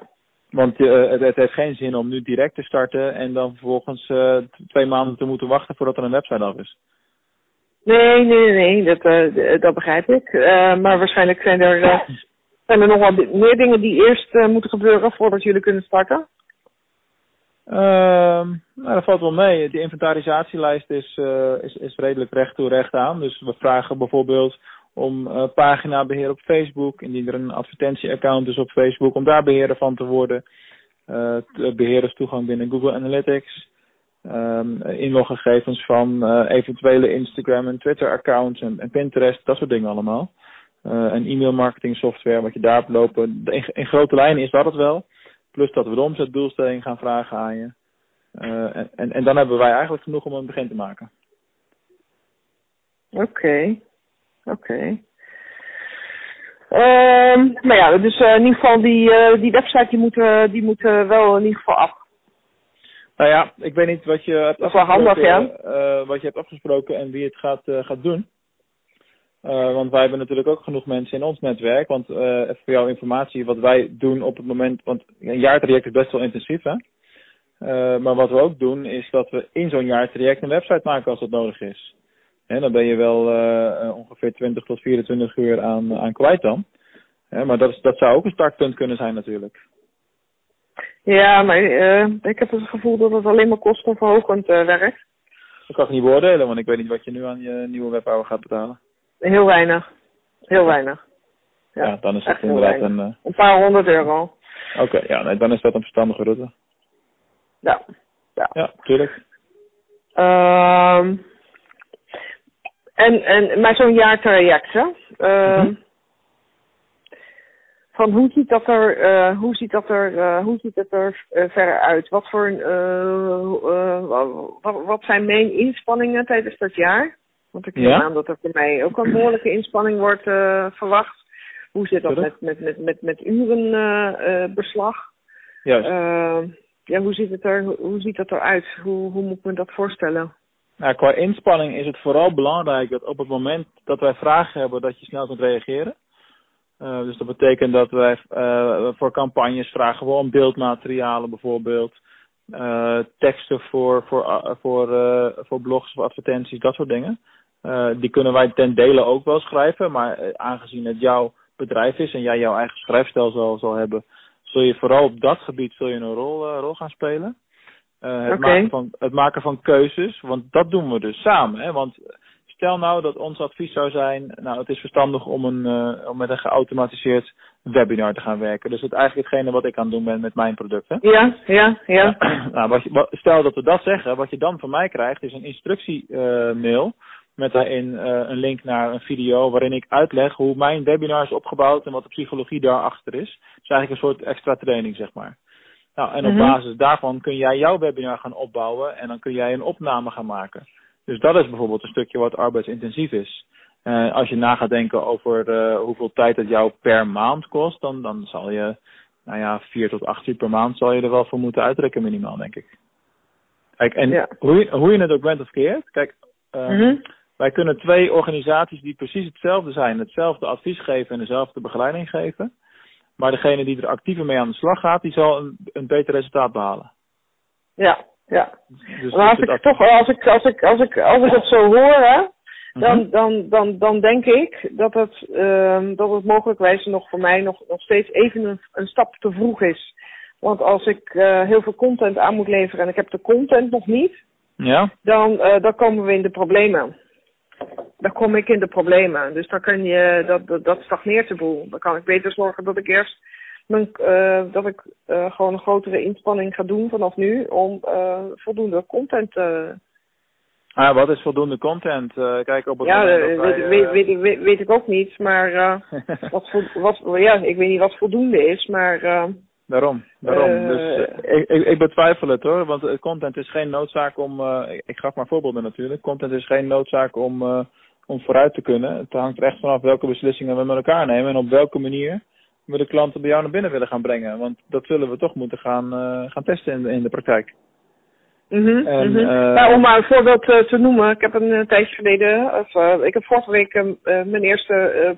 Want 0.50 0.80
uh, 0.80 1.10
het, 1.10 1.20
het, 1.20 1.36
heeft 1.36 1.52
geen 1.52 1.74
zin 1.74 1.94
om 1.94 2.08
nu 2.08 2.22
direct 2.22 2.54
te 2.54 2.62
starten 2.62 3.14
en 3.14 3.32
dan 3.32 3.50
vervolgens 3.50 4.08
uh, 4.08 4.36
twee 4.66 4.86
maanden 4.86 5.16
te 5.16 5.24
moeten 5.24 5.48
wachten 5.48 5.74
voordat 5.74 5.96
er 5.96 6.04
een 6.04 6.10
website 6.10 6.44
af 6.44 6.56
is. 6.56 6.76
Nee, 7.84 8.24
nee, 8.24 8.52
nee, 8.52 8.84
dat, 8.84 9.02
dat 9.60 9.74
begrijp 9.74 10.08
ik. 10.08 10.32
Maar 10.80 10.98
waarschijnlijk 10.98 11.42
zijn 11.42 11.60
er 11.60 12.04
Zijn 12.70 12.82
er 12.82 12.98
nog 12.98 13.14
di- 13.14 13.28
meer 13.32 13.56
dingen 13.56 13.80
die 13.80 14.06
eerst 14.06 14.34
eh, 14.34 14.46
moeten 14.48 14.70
gebeuren 14.70 15.12
voordat 15.12 15.42
jullie 15.42 15.60
kunnen 15.60 15.82
starten? 15.82 16.26
Ehm, 17.66 18.48
nou, 18.74 18.94
dat 18.94 19.04
valt 19.04 19.20
wel 19.20 19.32
mee. 19.32 19.70
Die 19.70 19.80
inventarisatielijst 19.80 20.90
is, 20.90 21.16
eh, 21.16 21.52
is, 21.62 21.74
is 21.76 21.96
redelijk 21.96 22.32
recht 22.32 22.54
toe 22.54 22.68
recht 22.68 22.92
aan. 22.92 23.20
Dus 23.20 23.40
we 23.40 23.54
vragen 23.58 23.98
bijvoorbeeld 23.98 24.58
om 24.94 25.26
eh 25.26 25.44
paginabeheer 25.54 26.30
op 26.30 26.40
Facebook. 26.40 27.02
Indien 27.02 27.28
er 27.28 27.34
een 27.34 27.50
advertentieaccount 27.50 28.48
is 28.48 28.58
op 28.58 28.70
Facebook, 28.70 29.14
om 29.14 29.24
daar 29.24 29.42
beheerder 29.42 29.76
van 29.76 29.94
te 29.94 30.04
worden. 30.04 30.42
Eh, 31.06 31.36
t- 31.36 31.76
beheerderstoegang 31.76 32.46
binnen 32.46 32.70
Google 32.70 32.92
Analytics. 32.92 33.68
Ehm, 34.22 34.82
inloggegevens 34.82 35.84
van 35.84 36.24
eventuele 36.46 37.12
Instagram 37.12 37.68
en 37.68 37.78
Twitter 37.78 38.10
accounts 38.12 38.60
en 38.60 38.88
Pinterest, 38.92 39.40
dat 39.44 39.56
soort 39.56 39.70
dingen 39.70 39.90
allemaal. 39.90 40.30
Eh, 40.82 41.12
en 41.12 41.26
e-mail 41.26 41.52
marketing 41.52 41.96
software, 41.96 42.40
wat 42.40 42.54
je 42.54 42.60
daar 42.60 42.74
hebt 42.74 42.88
lopen. 42.88 43.40
In, 43.44 43.64
in 43.72 43.86
grote 43.86 44.14
lijnen 44.14 44.42
is 44.42 44.50
dat 44.50 44.64
het 44.64 44.74
wel. 44.74 45.06
Plus 45.50 45.72
dat 45.72 45.86
we 45.86 45.94
de 45.94 46.00
omzetdoelstelling 46.00 46.82
gaan 46.82 46.98
vragen 46.98 47.36
aan 47.36 47.56
je. 47.56 47.72
Eh, 48.32 48.76
en, 48.76 48.90
en, 48.94 49.12
en 49.12 49.24
dan 49.24 49.36
hebben 49.36 49.58
wij 49.58 49.72
eigenlijk 49.72 50.02
genoeg 50.02 50.24
om 50.24 50.32
een 50.32 50.46
begin 50.46 50.68
te 50.68 50.74
maken. 50.74 51.10
Oké, 53.10 53.78
oké. 54.44 54.98
Ehm, 56.68 57.52
maar 57.60 57.76
ja, 57.76 57.98
dus 57.98 58.20
eh, 58.20 58.34
in 58.34 58.44
ieder 58.44 58.54
geval 58.54 58.80
die, 58.80 59.38
die 59.40 59.50
website 59.50 59.86
die 59.90 59.98
moet, 59.98 60.14
die 60.52 60.62
moet 60.62 60.80
wel 60.80 61.36
in 61.36 61.42
ieder 61.42 61.58
geval 61.58 61.74
af. 61.74 61.98
Nou 63.16 63.30
ja, 63.30 63.52
ik 63.56 63.74
weet 63.74 63.86
niet 63.86 64.04
wat 64.04 64.24
je 64.24 64.32
hebt 64.32 64.60
afgesproken, 64.60 66.06
wat 66.06 66.20
je 66.20 66.26
hebt 66.26 66.36
afgesproken 66.38 66.96
en 66.96 67.10
wie 67.10 67.24
het 67.24 67.36
gaat, 67.36 67.62
gaat 67.64 68.02
doen. 68.02 68.28
Eh, 69.40 69.72
want 69.72 69.90
wij 69.90 70.00
hebben 70.00 70.18
natuurlijk 70.18 70.48
ook 70.48 70.62
genoeg 70.62 70.86
mensen 70.86 71.18
in 71.18 71.24
ons 71.24 71.40
netwerk. 71.40 71.88
Want 71.88 72.08
eh, 72.08 72.40
even 72.40 72.58
voor 72.64 72.72
jouw 72.74 72.88
informatie, 72.88 73.44
wat 73.44 73.58
wij 73.58 73.88
doen 73.90 74.22
op 74.22 74.36
het 74.36 74.46
moment. 74.46 74.80
Want 74.84 75.02
een 75.20 75.38
jaartraject 75.38 75.86
is 75.86 75.92
best 75.92 76.12
wel 76.12 76.22
intensief, 76.22 76.62
hè? 76.62 76.74
Eh, 77.58 78.00
maar 78.00 78.14
wat 78.14 78.30
we 78.30 78.40
ook 78.40 78.58
doen, 78.58 78.84
is 78.84 79.10
dat 79.10 79.30
we 79.30 79.48
in 79.52 79.70
zo'n 79.70 79.86
jaartraject 79.86 80.42
een 80.42 80.48
website 80.48 80.80
maken 80.82 81.10
als 81.10 81.20
dat 81.20 81.30
nodig 81.30 81.60
is. 81.60 81.94
En 82.46 82.60
dan 82.60 82.72
ben 82.72 82.84
je 82.84 82.96
wel 82.96 83.20
ongeveer 83.94 84.32
20 84.32 84.64
tot 84.64 84.80
24 84.80 85.36
uur 85.36 85.60
aan, 85.60 85.94
aan 85.94 86.12
kwijt 86.12 86.40
dan. 86.40 86.64
Maar 87.28 87.58
dat, 87.58 87.70
is, 87.70 87.80
dat 87.80 87.98
zou 87.98 88.16
ook 88.16 88.24
een 88.24 88.30
startpunt 88.30 88.74
kunnen 88.74 88.96
zijn 88.96 89.14
natuurlijk. 89.14 89.66
Ja, 91.02 91.42
maar 91.42 91.62
ik 92.22 92.38
heb 92.38 92.50
het 92.50 92.68
gevoel 92.68 92.96
dat 92.96 93.10
het 93.10 93.26
alleen 93.26 93.48
maar 93.48 93.58
kostenverhogend 93.58 94.46
werkt. 94.46 95.04
Dat 95.66 95.76
kan 95.76 95.84
ik 95.84 95.90
niet 95.90 96.02
beoordelen, 96.02 96.46
want 96.46 96.58
ik 96.58 96.66
weet 96.66 96.78
niet 96.78 96.88
wat 96.88 97.04
je 97.04 97.10
nu 97.10 97.24
aan 97.24 97.40
je 97.40 97.66
nieuwe 97.68 97.90
webbouwer 97.90 98.26
gaat 98.26 98.40
betalen. 98.40 98.80
Heel 99.20 99.46
weinig. 99.46 99.92
Heel 100.40 100.64
weinig. 100.64 101.06
Ja, 101.72 101.84
Ja, 101.84 101.96
dan 102.00 102.16
is 102.16 102.24
het 102.24 102.42
inderdaad 102.42 102.80
een... 102.80 102.98
Een 102.98 103.34
paar 103.34 103.62
honderd 103.62 103.86
euro. 103.86 104.36
Oké, 104.78 105.00
ja, 105.06 105.22
nee, 105.22 105.36
dan 105.36 105.52
is 105.52 105.60
dat 105.60 105.74
een 105.74 105.80
verstandige 105.80 106.22
route. 106.22 106.50
Ja. 107.60 107.82
ja. 108.34 108.50
Ja, 108.52 108.72
tuurlijk. 108.82 109.22
Ehm 110.12 111.16
en, 113.00 113.24
en, 113.24 113.60
maar 113.60 113.74
zo'n 113.74 113.94
jaartraject, 113.94 114.72
hè? 114.72 114.84
Mhm. 115.18 115.74
Van 117.92 118.10
hoe 118.10 118.30
ziet 118.30 118.48
dat 118.48 118.68
er, 118.68 118.98
eh, 118.98 119.38
hoe 119.38 119.54
ziet 119.54 119.70
dat 119.70 119.88
er, 119.88 120.18
eh, 120.18 120.44
hoe 120.44 120.58
ziet 120.58 120.74
het 120.74 120.92
er 120.92 121.26
verder 121.30 121.80
uit? 121.80 122.08
Wat 122.08 122.28
voor, 122.28 122.46
een, 122.46 122.60
wat, 124.60 124.84
wat 124.84 125.02
zijn 125.04 125.24
mijn 125.24 125.52
inspanningen 125.52 126.26
tijdens 126.26 126.58
dat 126.58 126.74
jaar? 126.74 127.16
Want 127.50 127.66
ik 127.66 127.74
neem 127.74 127.88
Ja. 127.88 128.02
aan 128.02 128.14
dat 128.14 128.28
er 128.28 128.36
voor 128.40 128.50
mij 128.52 128.84
ook 128.84 128.98
een 128.98 129.12
behoorlijke 129.12 129.50
inspanning 129.50 129.98
wordt 129.98 130.26
eh, 130.26 130.66
verwacht. 130.70 131.18
Hoe 131.72 131.86
zit 131.86 132.02
dat 132.02 132.16
met, 132.16 132.40
met, 132.40 132.60
met, 132.60 132.80
met, 132.80 133.02
met 133.02 133.24
urenbeslag? 133.26 134.96
Juist. 135.62 135.88
Ehm, 135.88 136.48
ja, 136.84 137.00
hoe 137.00 137.14
ziet 137.14 137.30
het 137.30 137.44
er, 137.44 137.64
hoe 137.64 138.00
ziet 138.00 138.16
dat 138.16 138.30
eruit? 138.30 138.66
Hoe, 138.82 139.10
hoe 139.12 139.22
moet 139.22 139.38
ik 139.38 139.44
me 139.44 139.52
dat 139.52 139.70
voorstellen? 139.72 140.34
Nou, 140.76 140.94
qua 140.94 141.12
inspanning 141.14 141.74
is 141.76 141.86
het 141.86 141.98
vooral 141.98 142.34
belangrijk 142.34 142.90
dat 142.90 143.04
op 143.04 143.18
het 143.18 143.28
moment 143.28 143.66
dat 143.84 144.00
wij 144.00 144.14
vragen 144.14 144.60
hebben, 144.60 144.80
dat 144.80 145.00
je 145.00 145.06
snel 145.06 145.26
kunt 145.26 145.40
reageren. 145.40 145.94
Eh, 146.78 147.02
dus 147.02 147.16
dat 147.16 147.26
betekent 147.26 147.72
dat 147.72 147.90
wij 147.90 148.18
eh, 148.28 148.88
voor 148.96 149.10
campagnes 149.12 149.68
vragen 149.68 150.06
we 150.06 150.12
om 150.12 150.30
beeldmaterialen 150.30 151.30
bijvoorbeeld. 151.30 151.94
eh, 152.50 152.98
teksten 153.18 153.60
voor, 153.60 154.04
voor, 154.06 154.24
eh, 154.24 154.54
voor, 154.60 154.92
eh, 154.94 155.26
voor 155.36 155.60
blogs 155.60 155.94
of 155.94 156.04
advertenties, 156.04 156.58
dat 156.58 156.74
soort 156.74 156.88
dingen. 156.88 157.18
Eh, 157.62 157.88
die 157.96 158.10
kunnen 158.10 158.32
wij 158.32 158.48
ten 158.48 158.74
dele 158.74 159.04
ook 159.04 159.24
wel 159.24 159.40
schrijven, 159.40 159.92
maar 159.92 160.18
eh, 160.18 160.28
aangezien 160.36 160.84
het 160.84 161.00
jouw 161.00 161.32
bedrijf 161.56 161.98
is 161.98 162.14
en 162.14 162.20
jij 162.20 162.38
jouw 162.38 162.56
eigen 162.56 162.76
schrijfstijl 162.76 163.30
zal, 163.30 163.58
zal 163.58 163.74
hebben, 163.74 164.04
zul 164.42 164.62
je 164.62 164.74
vooral 164.74 165.04
op 165.04 165.20
dat 165.20 165.38
gebied 165.38 165.72
zul 165.72 165.86
je 165.86 165.94
een 165.94 166.14
rol, 166.14 166.48
eh, 166.48 166.58
rol 166.60 166.74
gaan 166.74 166.88
spelen. 166.88 167.36
Het, 168.00 168.38
maken 168.38 168.68
van, 168.68 168.88
het 168.98 169.12
maken 169.12 169.42
van 169.42 169.60
keuzes, 169.60 170.20
want 170.20 170.52
dat 170.52 170.70
doen 170.70 170.92
we 170.92 171.00
dus 171.00 171.20
samen. 171.20 171.60
Hè? 171.60 171.72
Want 171.72 171.98
stel 172.46 172.78
nou 172.78 173.02
dat 173.02 173.16
ons 173.16 173.38
advies 173.38 173.72
zou 173.72 173.90
zijn, 173.90 174.38
nou 174.42 174.58
het 174.58 174.68
is 174.68 174.78
verstandig 174.78 175.26
om, 175.26 175.44
een, 175.44 175.98
om 176.06 176.16
met 176.16 176.30
een 176.30 176.38
geautomatiseerd 176.38 177.32
webinar 177.62 178.14
te 178.14 178.20
gaan 178.20 178.38
werken. 178.38 178.70
Dus 178.70 178.80
het 178.80 178.92
eigenlijk 178.92 179.28
hetgene 179.28 179.50
wat 179.50 179.64
ik 179.64 179.76
aan 179.78 179.84
het 179.84 179.92
doen 179.92 180.04
ben 180.04 180.20
met 180.20 180.34
mijn 180.34 180.54
producten. 180.54 180.98
Ja, 181.00 181.36
ja, 181.46 181.78
ja. 181.86 182.16
nou, 182.52 182.68
wat 182.68 182.82
je, 182.82 182.90
wat- 182.92 183.08
stel 183.10 183.42
dat 183.42 183.54
we 183.54 183.62
dat 183.62 183.82
zeggen, 183.82 184.16
wat 184.16 184.30
je 184.30 184.38
dan 184.38 184.58
van 184.58 184.70
mij 184.70 184.88
krijgt 184.88 185.22
is 185.22 185.32
een 185.32 185.44
instructiemail 185.44 186.92
met 187.40 187.52
daarin 187.52 187.98
eh, 187.98 188.04
een 188.28 188.36
link 188.36 188.64
naar 188.64 188.92
een 188.92 189.00
video 189.00 189.50
waarin 189.50 189.72
ik 189.72 189.84
uitleg 189.88 190.34
hoe 190.34 190.54
mijn 190.56 190.84
webinar 190.84 191.22
is 191.24 191.32
opgebouwd 191.32 191.86
en 191.86 191.92
wat 191.92 192.02
de 192.02 192.08
psychologie 192.08 192.60
daarachter 192.60 193.14
is. 193.14 193.38
Dus 193.60 193.68
eigenlijk 193.68 193.90
een 193.90 194.08
soort 194.08 194.22
extra 194.22 194.54
training, 194.56 194.96
zeg 194.96 195.12
maar. 195.12 195.36
Nou, 195.94 196.12
en 196.12 196.26
op 196.26 196.32
Mhm. 196.32 196.40
basis 196.46 196.76
daarvan 196.76 197.20
kun 197.20 197.36
jij 197.36 197.58
jouw 197.58 197.78
webinar 197.78 198.18
gaan 198.18 198.34
opbouwen 198.34 198.96
en 198.98 199.08
dan 199.08 199.18
kun 199.18 199.32
jij 199.32 199.52
een 199.52 199.62
opname 199.62 200.10
gaan 200.10 200.26
maken. 200.26 200.66
Dus 201.04 201.18
dat 201.18 201.36
is 201.36 201.48
bijvoorbeeld 201.48 201.82
een 201.82 201.88
stukje 201.88 202.18
wat 202.18 202.36
arbeidsintensief 202.36 203.12
is. 203.12 203.46
Eh, 203.82 204.12
als 204.12 204.28
je 204.28 204.36
na 204.36 204.54
gaat 204.54 204.68
denken 204.70 205.06
over 205.06 205.48
eh, 205.48 205.78
hoeveel 205.78 206.12
tijd 206.12 206.36
het 206.36 206.48
jou 206.48 206.72
per 206.80 207.06
maand 207.06 207.48
kost, 207.48 207.80
dan, 207.80 208.02
dan 208.02 208.24
zal 208.26 208.50
je, 208.50 208.76
nou 209.24 209.38
ja, 209.38 209.60
vier 209.60 209.88
tot 209.88 210.04
acht 210.06 210.26
uur 210.26 210.34
per 210.34 210.50
maand 210.50 210.76
zal 210.76 210.92
je 210.92 211.02
er 211.02 211.10
wel 211.10 211.24
voor 211.24 211.38
moeten 211.38 211.62
uittrekken 211.62 212.02
minimaal, 212.02 212.36
denk 212.36 212.56
ik. 212.56 212.78
Kijk, 213.76 213.94
en 213.94 214.08
Ja. 214.10 214.28
hoe, 214.38 214.54
je, 214.58 214.70
hoe 214.70 214.92
je 214.92 214.98
het 215.00 215.10
ook 215.10 215.20
bent 215.20 215.40
of 215.40 215.50
keert, 215.50 215.90
kijk, 215.90 216.14
eh, 216.50 216.68
Mhm. 216.68 216.96
Wij 217.40 217.50
kunnen 217.50 217.78
twee 217.78 218.12
organisaties 218.12 218.80
die 218.80 218.94
precies 218.94 219.24
hetzelfde 219.26 219.72
zijn, 219.72 219.98
hetzelfde 219.98 220.46
advies 220.46 220.80
geven 220.80 221.10
en 221.12 221.18
dezelfde 221.18 221.60
begeleiding 221.60 222.08
geven. 222.10 222.52
Maar 223.16 223.30
degene 223.30 223.64
die 223.64 223.76
er 223.82 223.86
actiever 223.86 224.24
mee 224.24 224.38
aan 224.38 224.48
de 224.48 224.54
slag 224.54 224.80
gaat, 224.80 225.02
die 225.02 225.12
zal 225.12 225.38
een, 225.38 225.56
een 225.72 225.86
beter 225.86 226.14
resultaat 226.14 226.52
behalen. 226.52 226.92
Ja, 227.74 228.04
ja. 228.26 228.52
Dus, 229.00 229.12
Maar 229.14 229.28
als 229.30 229.38
ik 229.38 229.60
toch, 229.60 229.80
als 229.80 230.08
ik, 230.08 230.26
als 230.26 230.44
ik, 230.44 230.62
als 230.62 230.80
ik, 230.80 230.98
als 230.98 231.24
ik 231.24 231.32
het 231.32 231.44
zo 231.44 231.64
hoor, 231.64 231.94
hè, 231.94 232.26
dan, 232.72 232.98
Mhm. 232.98 233.10
dan, 233.10 233.48
dan, 233.48 233.78
dan 233.78 234.00
denk 234.00 234.24
ik 234.24 234.70
dat 234.70 234.94
het, 234.94 235.28
ehm 235.32 235.94
dat 235.94 236.10
het 236.10 236.24
mogelijkwijs 236.24 236.84
nog 236.84 237.08
voor 237.08 237.20
mij 237.20 237.40
nog, 237.40 237.62
nog 237.68 237.80
steeds 237.80 238.12
even 238.12 238.44
een, 238.44 238.60
een 238.72 238.86
stap 238.86 239.14
te 239.16 239.30
vroeg 239.30 239.62
is. 239.62 239.94
Want 240.40 240.60
als 240.60 240.86
ik 240.86 241.10
eh, 241.14 241.42
heel 241.42 241.62
veel 241.62 241.74
content 241.74 242.18
aan 242.18 242.34
moet 242.34 242.48
leveren 242.48 242.84
en 242.84 242.90
ik 242.90 242.96
heb 242.96 243.10
de 243.10 243.20
content 243.20 243.70
nog 243.70 243.86
niet, 243.86 244.12
Ja? 244.56 244.90
dan, 245.02 245.40
eh, 245.40 245.60
dan 245.62 245.74
komen 245.74 246.04
we 246.04 246.12
in 246.12 246.22
de 246.22 246.30
problemen. 246.30 246.96
Dan 247.98 248.12
kom 248.12 248.34
ik 248.36 248.48
in 248.48 248.60
de 248.60 248.66
problemen. 248.66 249.34
Dus 249.34 249.48
dan 249.48 249.60
kan 249.60 249.84
je, 249.84 250.24
dat, 250.26 250.46
dat, 250.46 250.64
dat 250.64 250.80
stagneert 250.82 251.28
de 251.28 251.34
boel. 251.34 251.66
Dan 251.68 251.78
kan 251.78 251.96
ik 251.96 252.04
beter 252.04 252.32
zorgen 252.32 252.64
dat 252.64 252.76
ik 252.76 252.88
eerst 252.88 253.18
mijn, 253.66 253.90
eh, 253.92 254.42
dat 254.52 254.66
ik 254.66 254.82
eh, 255.06 255.30
gewoon 255.32 255.52
een 255.52 255.58
grotere 255.58 256.02
inspanning 256.02 256.54
ga 256.54 256.62
doen 256.62 256.88
vanaf 256.88 257.16
nu 257.16 257.44
om 257.44 257.78
eh, 257.82 258.24
voldoende 258.34 258.84
content 258.86 259.32
te. 259.32 259.74
Ah, 260.74 260.94
wat 260.94 261.08
is 261.08 261.22
voldoende 261.22 261.58
content? 261.58 262.12
Kijk, 262.44 262.66
op 262.66 262.78
het 262.78 262.88
ja, 262.88 263.04
dat 263.04 263.18
wij, 263.18 263.36
weet, 263.36 263.68
weet, 263.68 263.90
weet, 263.90 264.08
ik- 264.08 264.18
weet, 264.18 264.38
weet 264.40 264.60
ik 264.60 264.70
ook 264.70 264.86
niet, 264.86 265.18
maar 265.18 265.52
wat, 266.30 266.50
vo- 266.50 266.80
wat, 266.80 267.00
ja, 267.20 267.34
ik 267.34 267.56
weet 267.56 267.68
niet 267.68 267.78
wat 267.78 267.96
voldoende 267.98 268.46
is, 268.46 268.66
maar 268.66 269.00
Daarom, 269.70 270.04
daarom. 270.20 270.50
Eh, 270.50 270.68
dus 270.68 270.80
eh, 270.80 271.36
ik, 271.38 271.48
ik, 271.48 271.66
ik 271.66 271.78
betwijfel 271.78 272.28
het 272.28 272.42
hoor, 272.42 272.64
want 272.64 272.84
eh, 272.84 272.98
content 272.98 273.36
is 273.36 273.50
geen 273.50 273.70
noodzaak 273.70 274.18
om, 274.18 274.40
eh, 274.40 274.62
ik, 274.86 274.98
gaf 274.98 275.14
maar 275.14 275.26
voorbeelden 275.26 275.62
natuurlijk, 275.62 276.00
content 276.00 276.32
is 276.32 276.46
geen 276.46 276.66
noodzaak 276.66 277.16
om, 277.16 277.42
om 278.06 278.20
vooruit 278.20 278.54
te 278.54 278.62
kunnen. 278.62 278.96
Het 278.96 279.12
hangt 279.12 279.38
er 279.38 279.44
echt 279.44 279.60
vanaf 279.60 279.82
welke 279.82 280.06
beslissingen 280.06 280.56
we 280.56 280.64
met 280.64 280.76
elkaar 280.76 281.06
nemen 281.06 281.30
en 281.30 281.36
op 281.36 281.48
welke 281.48 281.78
manier 281.78 282.20
we 282.64 282.78
de 282.78 282.86
klanten 282.86 283.20
bij 283.20 283.30
jou 283.30 283.42
naar 283.42 283.50
binnen 283.50 283.70
willen 283.70 283.86
gaan 283.86 284.02
brengen. 284.02 284.38
Want 284.38 284.58
dat 284.68 284.86
zullen 284.86 285.10
we 285.10 285.16
toch 285.16 285.34
moeten 285.34 285.58
gaan, 285.58 285.90
gaan 286.30 286.44
testen 286.44 286.72
in 286.72 286.82
de, 286.82 286.90
in 286.90 287.02
de 287.02 287.08
praktijk. 287.08 287.54
Mhm, 288.48 288.86
En, 288.86 289.12
mhm. 289.12 289.24
nou, 289.54 289.74
om 289.74 289.80
maar 289.80 289.96
een 289.96 290.04
voorbeeld 290.04 290.42
te 290.42 290.78
noemen. 290.78 291.10
Ik 291.10 291.20
heb 291.20 291.34
een 291.34 291.66
tijdje 291.66 291.94
geleden, 291.94 292.54
of, 292.54 293.02
ik 293.02 293.14
heb 293.14 293.24
vorige 293.24 293.50
week 293.50 293.84
mijn 294.02 294.42
eerste 294.42 295.16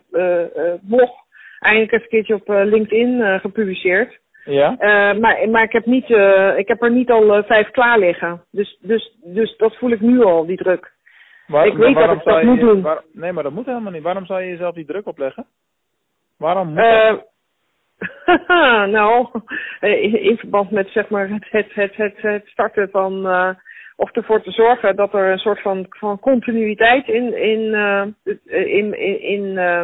blog 0.89 1.11
eindelijk 1.59 1.93
eens 1.93 2.03
een 2.03 2.09
keertje 2.09 2.35
op 2.35 2.49
LinkedIn 2.49 3.41
gepubliceerd. 3.41 4.21
Ja? 4.45 4.77
Eh, 4.79 5.19
maar, 5.21 5.49
maar 5.49 5.63
ik 5.63 5.73
heb, 5.73 5.87
niet, 5.87 6.11
eh, 6.11 6.59
ik 6.59 6.69
heb 6.69 6.83
er 6.83 6.91
niet 6.91 7.11
al 7.11 7.35
eh, 7.37 7.43
vijf 7.45 7.71
klaar 7.71 7.99
liggen. 7.99 8.43
Dus, 8.51 8.79
dus, 8.81 9.17
dus 9.25 9.57
dat 9.57 9.77
voel 9.77 9.91
ik 9.91 10.01
nu 10.01 10.23
al, 10.25 10.47
die 10.47 10.57
druk. 10.57 10.93
Waar- 11.47 11.67
Ik 11.67 11.77
weet 11.77 11.95
dat 11.95 12.11
ik 12.11 12.25
dat 12.25 12.43
moet 12.43 12.61
doen. 12.61 12.83
waar- 12.83 13.03
nee, 13.13 13.33
maar 13.33 13.43
dat 13.43 13.53
moet 13.53 13.67
helemaal 13.67 13.93
niet. 13.93 14.03
Waarom 14.03 14.27
zou 14.27 14.41
je 14.43 14.49
jezelf 14.51 14.75
die 14.75 14.85
druk 14.87 15.07
opleggen? 15.07 15.47
Waarom 16.39 16.69
moet 16.69 16.77
dat? 16.77 17.31
nou, 18.99 19.27
in, 19.81 20.21
in 20.23 20.37
verband 20.37 20.71
met 20.71 20.89
zeg 20.89 21.09
maar 21.09 21.29
het, 21.29 21.47
het, 21.51 21.75
het, 21.75 21.97
het, 21.97 22.15
het 22.23 22.47
starten 22.47 22.89
van 22.91 23.27
of 23.97 24.11
ervoor 24.11 24.43
te 24.43 24.51
zorgen 24.51 24.97
dat 24.97 25.15
er 25.15 25.31
een 25.31 25.39
soort 25.39 25.61
van, 25.61 25.87
van 25.89 26.19
continuïteit 26.19 27.09
in, 27.09 27.37
in, 27.43 27.61
uh, 27.61 28.03
in, 28.77 28.99
in, 28.99 29.21
in 29.23 29.43
uh, 29.43 29.83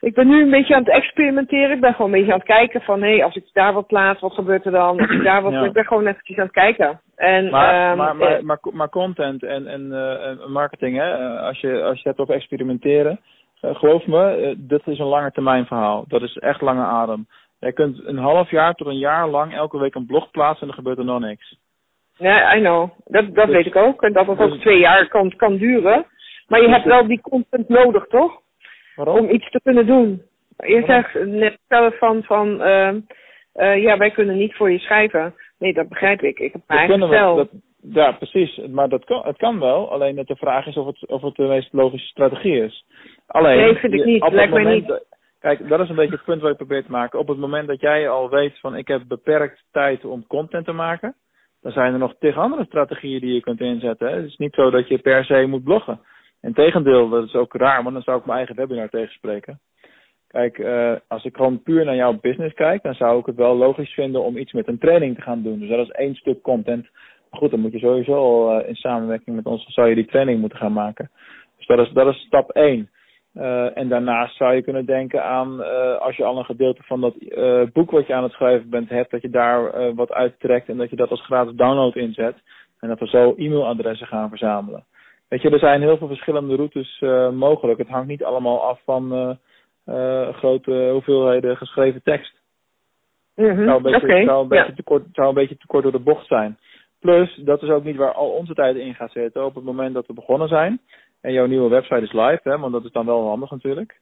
ik 0.00 0.14
ben 0.14 0.28
nu 0.28 0.42
een 0.42 0.50
beetje 0.50 0.74
aan 0.74 0.84
het 0.84 0.92
experimenteren. 0.92 1.70
Ik 1.70 1.80
ben 1.80 1.94
gewoon 1.94 2.12
een 2.12 2.18
beetje 2.18 2.32
aan 2.32 2.38
het 2.38 2.48
kijken 2.48 2.80
van, 2.80 3.02
hé, 3.02 3.24
als 3.24 3.36
ik 3.36 3.44
daar 3.52 3.72
wat 3.72 3.86
plaats, 3.86 4.20
wat 4.20 4.32
gebeurt 4.34 4.64
er 4.64 4.72
dan? 4.72 5.00
Als 5.00 5.10
ik 5.10 5.22
daar 5.22 5.42
wat, 5.42 5.52
ja. 5.52 5.64
ik 5.64 5.72
ben 5.72 5.84
gewoon 5.84 6.06
eventjes 6.06 6.36
aan 6.36 6.44
het 6.44 6.52
kijken. 6.52 7.00
En, 7.16 7.50
maar, 7.50 7.90
um, 7.90 7.96
maar, 7.96 8.16
maar, 8.16 8.44
maar, 8.44 8.58
maar, 8.72 8.88
content 8.88 9.42
en, 9.42 9.66
en 9.66 9.86
uh, 9.86 10.46
marketing, 10.46 10.96
hè, 10.96 11.38
als 11.40 11.60
je, 11.60 11.82
als 11.82 12.02
je 12.02 12.08
het 12.08 12.18
over 12.18 12.34
experimenteren, 12.34 13.20
uh, 13.62 13.74
geloof 13.74 14.06
me, 14.06 14.40
uh, 14.40 14.54
dit 14.58 14.86
is 14.86 14.98
een 14.98 15.06
lange 15.06 15.30
termijn 15.30 15.66
verhaal. 15.66 16.04
Dat 16.08 16.22
is 16.22 16.36
echt 16.36 16.60
lange 16.60 16.84
adem. 16.84 17.26
Jij 17.58 17.72
kunt 17.72 18.06
een 18.06 18.18
half 18.18 18.50
jaar 18.50 18.74
tot 18.74 18.86
een 18.86 18.98
jaar 18.98 19.28
lang 19.28 19.54
elke 19.54 19.78
week 19.78 19.94
een 19.94 20.06
blog 20.06 20.30
plaatsen 20.30 20.62
en 20.62 20.68
er 20.68 20.74
gebeurt 20.74 20.98
er 20.98 21.04
nog 21.04 21.20
niks. 21.20 21.56
Nee, 22.18 22.56
I 22.56 22.60
know. 22.60 22.90
Dat, 23.04 23.34
dat 23.34 23.46
dus, 23.46 23.54
weet 23.54 23.66
ik 23.66 23.76
ook. 23.76 24.02
En 24.02 24.12
dat 24.12 24.26
het 24.26 24.38
ook 24.38 24.50
dus, 24.50 24.60
twee 24.60 24.78
jaar 24.78 25.08
kan, 25.08 25.36
kan 25.36 25.56
duren. 25.56 26.06
Maar 26.48 26.60
je 26.60 26.66
dus, 26.66 26.74
hebt 26.76 26.86
wel 26.86 27.06
die 27.06 27.20
content 27.20 27.68
nodig, 27.68 28.06
toch? 28.06 28.39
Waarom? 29.04 29.24
Om 29.24 29.34
iets 29.34 29.50
te 29.50 29.60
kunnen 29.62 29.86
doen. 29.86 30.22
Je 30.56 30.82
zegt 30.86 31.24
net 31.24 31.58
zelf 31.68 31.98
van, 31.98 32.22
van 32.22 32.48
uh, 32.48 32.92
uh, 33.54 33.82
ja, 33.82 33.96
wij 33.96 34.10
kunnen 34.10 34.36
niet 34.36 34.54
voor 34.54 34.70
je 34.70 34.78
schrijven. 34.78 35.34
Nee, 35.58 35.72
dat 35.72 35.88
begrijp 35.88 36.22
ik. 36.22 36.38
Ik 36.38 36.52
heb 36.52 36.62
mijn 36.66 36.80
eigen 36.80 37.06
stijl. 37.06 37.36
Dat, 37.36 37.48
ja, 37.82 38.12
precies. 38.12 38.56
Maar 38.70 38.88
dat 38.88 39.04
kan, 39.04 39.22
het 39.26 39.36
kan 39.36 39.58
wel. 39.58 39.92
Alleen 39.92 40.14
de 40.14 40.36
vraag 40.36 40.66
is 40.66 40.76
of 40.76 40.86
het, 40.86 41.06
of 41.06 41.22
het 41.22 41.34
de 41.34 41.42
meest 41.42 41.72
logische 41.72 42.08
strategie 42.08 42.62
is. 42.62 42.84
Alleen, 43.26 43.56
nee, 43.56 43.74
vind 43.74 43.94
ik 43.94 44.04
niet. 44.04 44.32
Lijkt 44.32 44.52
mij 44.52 44.64
niet. 44.64 45.00
Kijk, 45.38 45.68
dat 45.68 45.80
is 45.80 45.88
een 45.88 45.96
beetje 45.96 46.14
het 46.16 46.24
punt 46.24 46.40
wat 46.40 46.50
ik 46.50 46.56
probeer 46.56 46.84
te 46.84 46.90
maken. 46.90 47.18
Op 47.18 47.28
het 47.28 47.38
moment 47.38 47.68
dat 47.68 47.80
jij 47.80 48.08
al 48.08 48.30
weet 48.30 48.58
van 48.58 48.76
ik 48.76 48.88
heb 48.88 49.02
beperkt 49.08 49.64
tijd 49.72 50.04
om 50.04 50.26
content 50.26 50.64
te 50.64 50.72
maken, 50.72 51.14
dan 51.62 51.72
zijn 51.72 51.92
er 51.92 51.98
nog 51.98 52.14
tegen 52.18 52.42
andere 52.42 52.64
strategieën 52.64 53.20
die 53.20 53.34
je 53.34 53.40
kunt 53.40 53.60
inzetten. 53.60 54.08
Hè. 54.08 54.16
Het 54.16 54.26
is 54.26 54.36
niet 54.36 54.54
zo 54.54 54.70
dat 54.70 54.88
je 54.88 54.98
per 54.98 55.24
se 55.24 55.46
moet 55.46 55.64
bloggen. 55.64 56.00
Integendeel, 56.42 57.08
dat 57.08 57.24
is 57.24 57.34
ook 57.34 57.54
raar, 57.54 57.82
want 57.82 57.94
dan 57.94 58.02
zou 58.02 58.18
ik 58.18 58.24
mijn 58.24 58.38
eigen 58.38 58.56
webinar 58.56 58.88
tegenspreken. 58.88 59.60
Kijk, 60.28 60.58
uh, 60.58 60.92
als 61.08 61.24
ik 61.24 61.36
gewoon 61.36 61.62
puur 61.62 61.84
naar 61.84 61.94
jouw 61.94 62.18
business 62.20 62.54
kijk, 62.54 62.82
dan 62.82 62.94
zou 62.94 63.18
ik 63.18 63.26
het 63.26 63.36
wel 63.36 63.56
logisch 63.56 63.92
vinden 63.94 64.22
om 64.22 64.36
iets 64.36 64.52
met 64.52 64.68
een 64.68 64.78
training 64.78 65.14
te 65.14 65.22
gaan 65.22 65.42
doen. 65.42 65.58
Dus 65.58 65.68
dat 65.68 65.78
is 65.78 65.90
één 65.90 66.14
stuk 66.14 66.42
content. 66.42 66.88
Maar 67.30 67.40
goed, 67.40 67.50
dan 67.50 67.60
moet 67.60 67.72
je 67.72 67.78
sowieso 67.78 68.14
al 68.14 68.60
uh, 68.60 68.68
in 68.68 68.74
samenwerking 68.74 69.36
met 69.36 69.46
ons, 69.46 69.64
zou 69.74 69.88
je 69.88 69.94
die 69.94 70.06
training 70.06 70.40
moeten 70.40 70.58
gaan 70.58 70.72
maken. 70.72 71.10
Dus 71.56 71.66
dat 71.66 71.78
is, 71.78 71.90
dat 71.92 72.06
is 72.06 72.20
stap 72.20 72.50
één. 72.50 72.90
Uh, 73.34 73.78
en 73.78 73.88
daarnaast 73.88 74.36
zou 74.36 74.54
je 74.54 74.62
kunnen 74.62 74.86
denken 74.86 75.24
aan, 75.24 75.60
als 76.00 76.16
je 76.16 76.24
al 76.24 76.38
een 76.38 76.44
gedeelte 76.44 76.82
van 76.82 77.00
dat 77.00 77.14
boek 77.72 77.90
wat 77.90 78.06
je 78.06 78.14
aan 78.14 78.22
het 78.22 78.32
schrijven 78.32 78.70
bent 78.70 78.88
hebt, 78.88 79.10
dat 79.10 79.22
je 79.22 79.30
daar 79.30 79.94
wat 79.94 80.12
uittrekt 80.12 80.68
en 80.68 80.76
dat 80.76 80.90
je 80.90 80.96
dat 80.96 81.10
als 81.10 81.24
gratis 81.24 81.54
download 81.54 81.96
inzet. 81.96 82.36
En 82.80 82.88
dat 82.88 82.98
we 82.98 83.06
zo 83.06 83.34
e-mailadressen 83.36 84.06
gaan 84.06 84.28
verzamelen. 84.28 84.84
Weet 85.30 85.42
je, 85.42 85.50
er 85.50 85.58
zijn 85.58 85.80
heel 85.80 85.96
veel 85.96 86.08
verschillende 86.08 86.56
routes 86.56 86.98
mogelijk. 87.34 87.78
Het 87.78 87.88
hangt 87.88 88.08
niet 88.08 88.24
allemaal 88.24 88.62
af 88.62 88.80
van 88.84 89.36
uh, 89.86 90.28
grote 90.28 90.88
hoeveelheden 90.92 91.56
geschreven 91.56 92.02
tekst. 92.02 92.34
Mm 93.34 93.46
-hmm. 93.46 93.64
zou, 93.64 93.76
een 93.76 93.82
beetje, 93.82 94.06
okay. 94.06 94.24
zou, 94.24 94.42
een 94.42 94.48
beetje 94.48 94.68
ja. 94.68 94.74
te 94.74 94.82
kort, 94.82 95.04
zou 95.12 95.28
een 95.28 95.34
beetje 95.34 95.56
te 95.56 95.66
kort 95.66 95.82
door 95.82 95.92
de 95.92 95.98
bocht 95.98 96.26
zijn. 96.26 96.58
Plus, 97.00 97.40
dat 97.44 97.62
is 97.62 97.68
ook 97.68 97.84
niet 97.84 97.96
waar 97.96 98.12
al 98.12 98.30
onze 98.30 98.54
tijd 98.54 98.76
in 98.76 98.94
gaat 98.94 99.12
zitten. 99.12 99.44
Op 99.44 99.54
het 99.54 99.64
moment 99.64 99.94
dat 99.94 100.06
we 100.06 100.12
begonnen 100.12 100.48
zijn 100.48 100.80
en 101.20 101.32
jouw 101.32 101.46
nieuwe 101.46 101.68
website 101.68 102.02
is 102.02 102.12
live, 102.12 102.40
hè, 102.42 102.58
want 102.58 102.72
dat 102.72 102.84
is 102.84 102.92
dan 102.92 103.06
wel 103.06 103.28
handig 103.28 103.50
natuurlijk. 103.50 104.00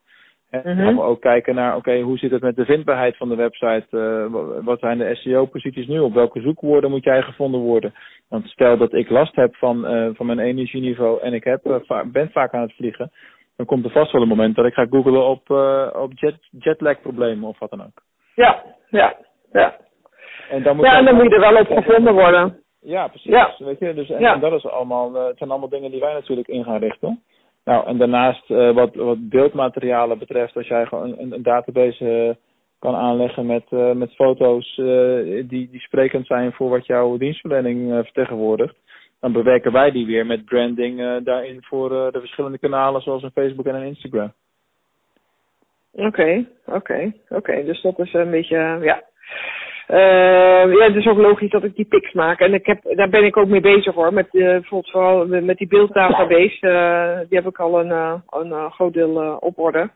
En 0.50 0.62
dan 0.64 0.74
Mhm. 0.74 0.84
gaan 0.84 0.94
we 0.94 1.02
ook 1.02 1.20
kijken 1.20 1.54
naar, 1.54 1.76
oké, 1.76 2.00
hoe 2.00 2.18
zit 2.18 2.30
het 2.30 2.42
met 2.42 2.56
de 2.56 2.64
vindbaarheid 2.64 3.16
van 3.16 3.28
de 3.28 3.34
website? 3.34 3.86
Uh, 3.90 4.64
wat 4.64 4.78
zijn 4.80 4.98
de 4.98 5.14
SEO-posities 5.14 5.86
nu? 5.86 5.98
Op 5.98 6.14
welke 6.14 6.40
zoekwoorden 6.40 6.90
moet 6.90 7.04
jij 7.04 7.22
gevonden 7.22 7.60
worden? 7.60 7.94
Want 8.28 8.46
stel 8.48 8.76
dat 8.76 8.92
ik 8.94 9.10
last 9.10 9.34
heb 9.36 9.56
van, 9.56 9.94
uh, 9.94 10.08
van 10.14 10.26
mijn 10.26 10.38
energieniveau 10.38 11.20
en 11.20 11.32
ik 11.32 11.44
heb, 11.44 11.66
uh, 11.66 11.76
va 11.86 12.04
ben 12.04 12.30
vaak 12.30 12.52
aan 12.52 12.62
het 12.62 12.72
vliegen, 12.74 13.10
dan 13.56 13.66
komt 13.66 13.84
er 13.84 13.90
vast 13.90 14.12
wel 14.12 14.22
een 14.22 14.28
moment 14.28 14.56
dat 14.56 14.66
ik 14.66 14.74
ga 14.74 14.86
googlen 14.90 15.26
op, 15.26 15.50
op 16.02 16.12
jet, 16.14 16.36
jetlag 16.50 17.00
problemen 17.00 17.48
of 17.48 17.58
wat 17.58 17.70
dan 17.70 17.80
ook. 17.82 18.02
Ja, 18.34 18.62
ja, 18.90 19.16
ja. 19.52 19.76
En 20.50 20.62
dan 20.62 20.76
moet, 20.76 20.84
ja, 20.84 20.98
en 20.98 21.04
dan 21.04 21.14
moet 21.14 21.24
je 21.24 21.34
er 21.34 21.52
wel 21.52 21.60
op 21.60 21.66
gevonden 21.66 22.12
worden. 22.14 22.58
Ja, 22.80 23.08
precies. 23.08 23.30
Ja. 23.30 23.54
Weet 23.58 23.78
je? 23.78 23.94
Dus, 23.94 24.10
en, 24.10 24.20
Ja. 24.20 24.34
en 24.34 24.40
dat 24.40 24.52
is 24.52 24.66
allemaal, 24.66 25.14
het 25.14 25.38
zijn 25.38 25.50
allemaal 25.50 25.68
dingen 25.68 25.90
die 25.90 26.00
wij 26.00 26.12
natuurlijk 26.12 26.48
in 26.48 26.64
gaan 26.64 26.78
richten. 26.78 27.22
Nou, 27.68 27.86
en 27.86 27.98
daarnaast 27.98 28.50
uh, 28.50 28.74
wat, 28.74 28.94
wat 28.94 29.28
beeldmaterialen 29.28 30.18
betreft, 30.18 30.56
als 30.56 30.66
jij 30.66 30.86
gewoon 30.86 31.18
een, 31.18 31.32
een 31.32 31.42
database 31.42 32.04
uh, 32.04 32.34
kan 32.78 32.94
aanleggen 32.94 33.46
met, 33.46 33.64
uh, 33.70 33.92
met 33.92 34.14
foto's 34.14 34.74
die, 34.76 35.48
die 35.48 35.80
sprekend 35.80 36.26
zijn 36.26 36.52
voor 36.52 36.70
wat 36.70 36.86
jouw 36.86 37.16
dienstverlening 37.16 38.04
vertegenwoordigt, 38.04 38.74
dan 39.20 39.32
bewerken 39.32 39.72
wij 39.72 39.90
die 39.90 40.06
weer 40.06 40.26
met 40.26 40.44
branding 40.44 41.22
daarin 41.24 41.62
voor 41.62 41.88
de 41.88 42.18
verschillende 42.20 42.58
kanalen 42.58 43.00
zoals 43.00 43.22
een 43.22 43.30
Facebook 43.30 43.66
en 43.66 43.74
een 43.74 43.86
Instagram. 43.86 44.32
Oké, 45.92 46.46
oké, 46.66 47.12
oké. 47.28 47.64
Dus 47.64 47.82
dat 47.82 47.98
is 47.98 48.12
een 48.12 48.30
beetje, 48.30 48.78
ja. 48.82 49.02
Uh, 49.90 50.72
ja, 50.74 50.84
het 50.84 50.94
is 50.94 51.06
ook 51.06 51.18
logisch 51.18 51.50
dat 51.50 51.64
ik 51.64 51.76
die 51.76 51.84
pics 51.84 52.12
maak. 52.12 52.40
En 52.40 52.54
ik 52.54 52.66
heb, 52.66 52.80
daar 52.82 53.08
ben 53.08 53.24
ik 53.24 53.36
ook 53.36 53.48
mee 53.48 53.60
bezig 53.60 53.94
hoor. 53.94 54.12
Met 54.12 54.28
uh, 54.32 54.44
bijvoorbeeld 54.44 54.90
vooral 54.90 55.26
met 55.26 55.56
die 55.56 55.68
beelddatabase. 55.68 56.58
Uh, 56.60 57.28
die 57.28 57.38
heb 57.38 57.46
ik 57.46 57.58
al 57.58 57.80
een, 57.80 57.88
uh, 57.88 58.14
een 58.30 58.70
groot 58.70 58.92
deel 58.92 59.36
op 59.40 59.58
orde. 59.58 59.90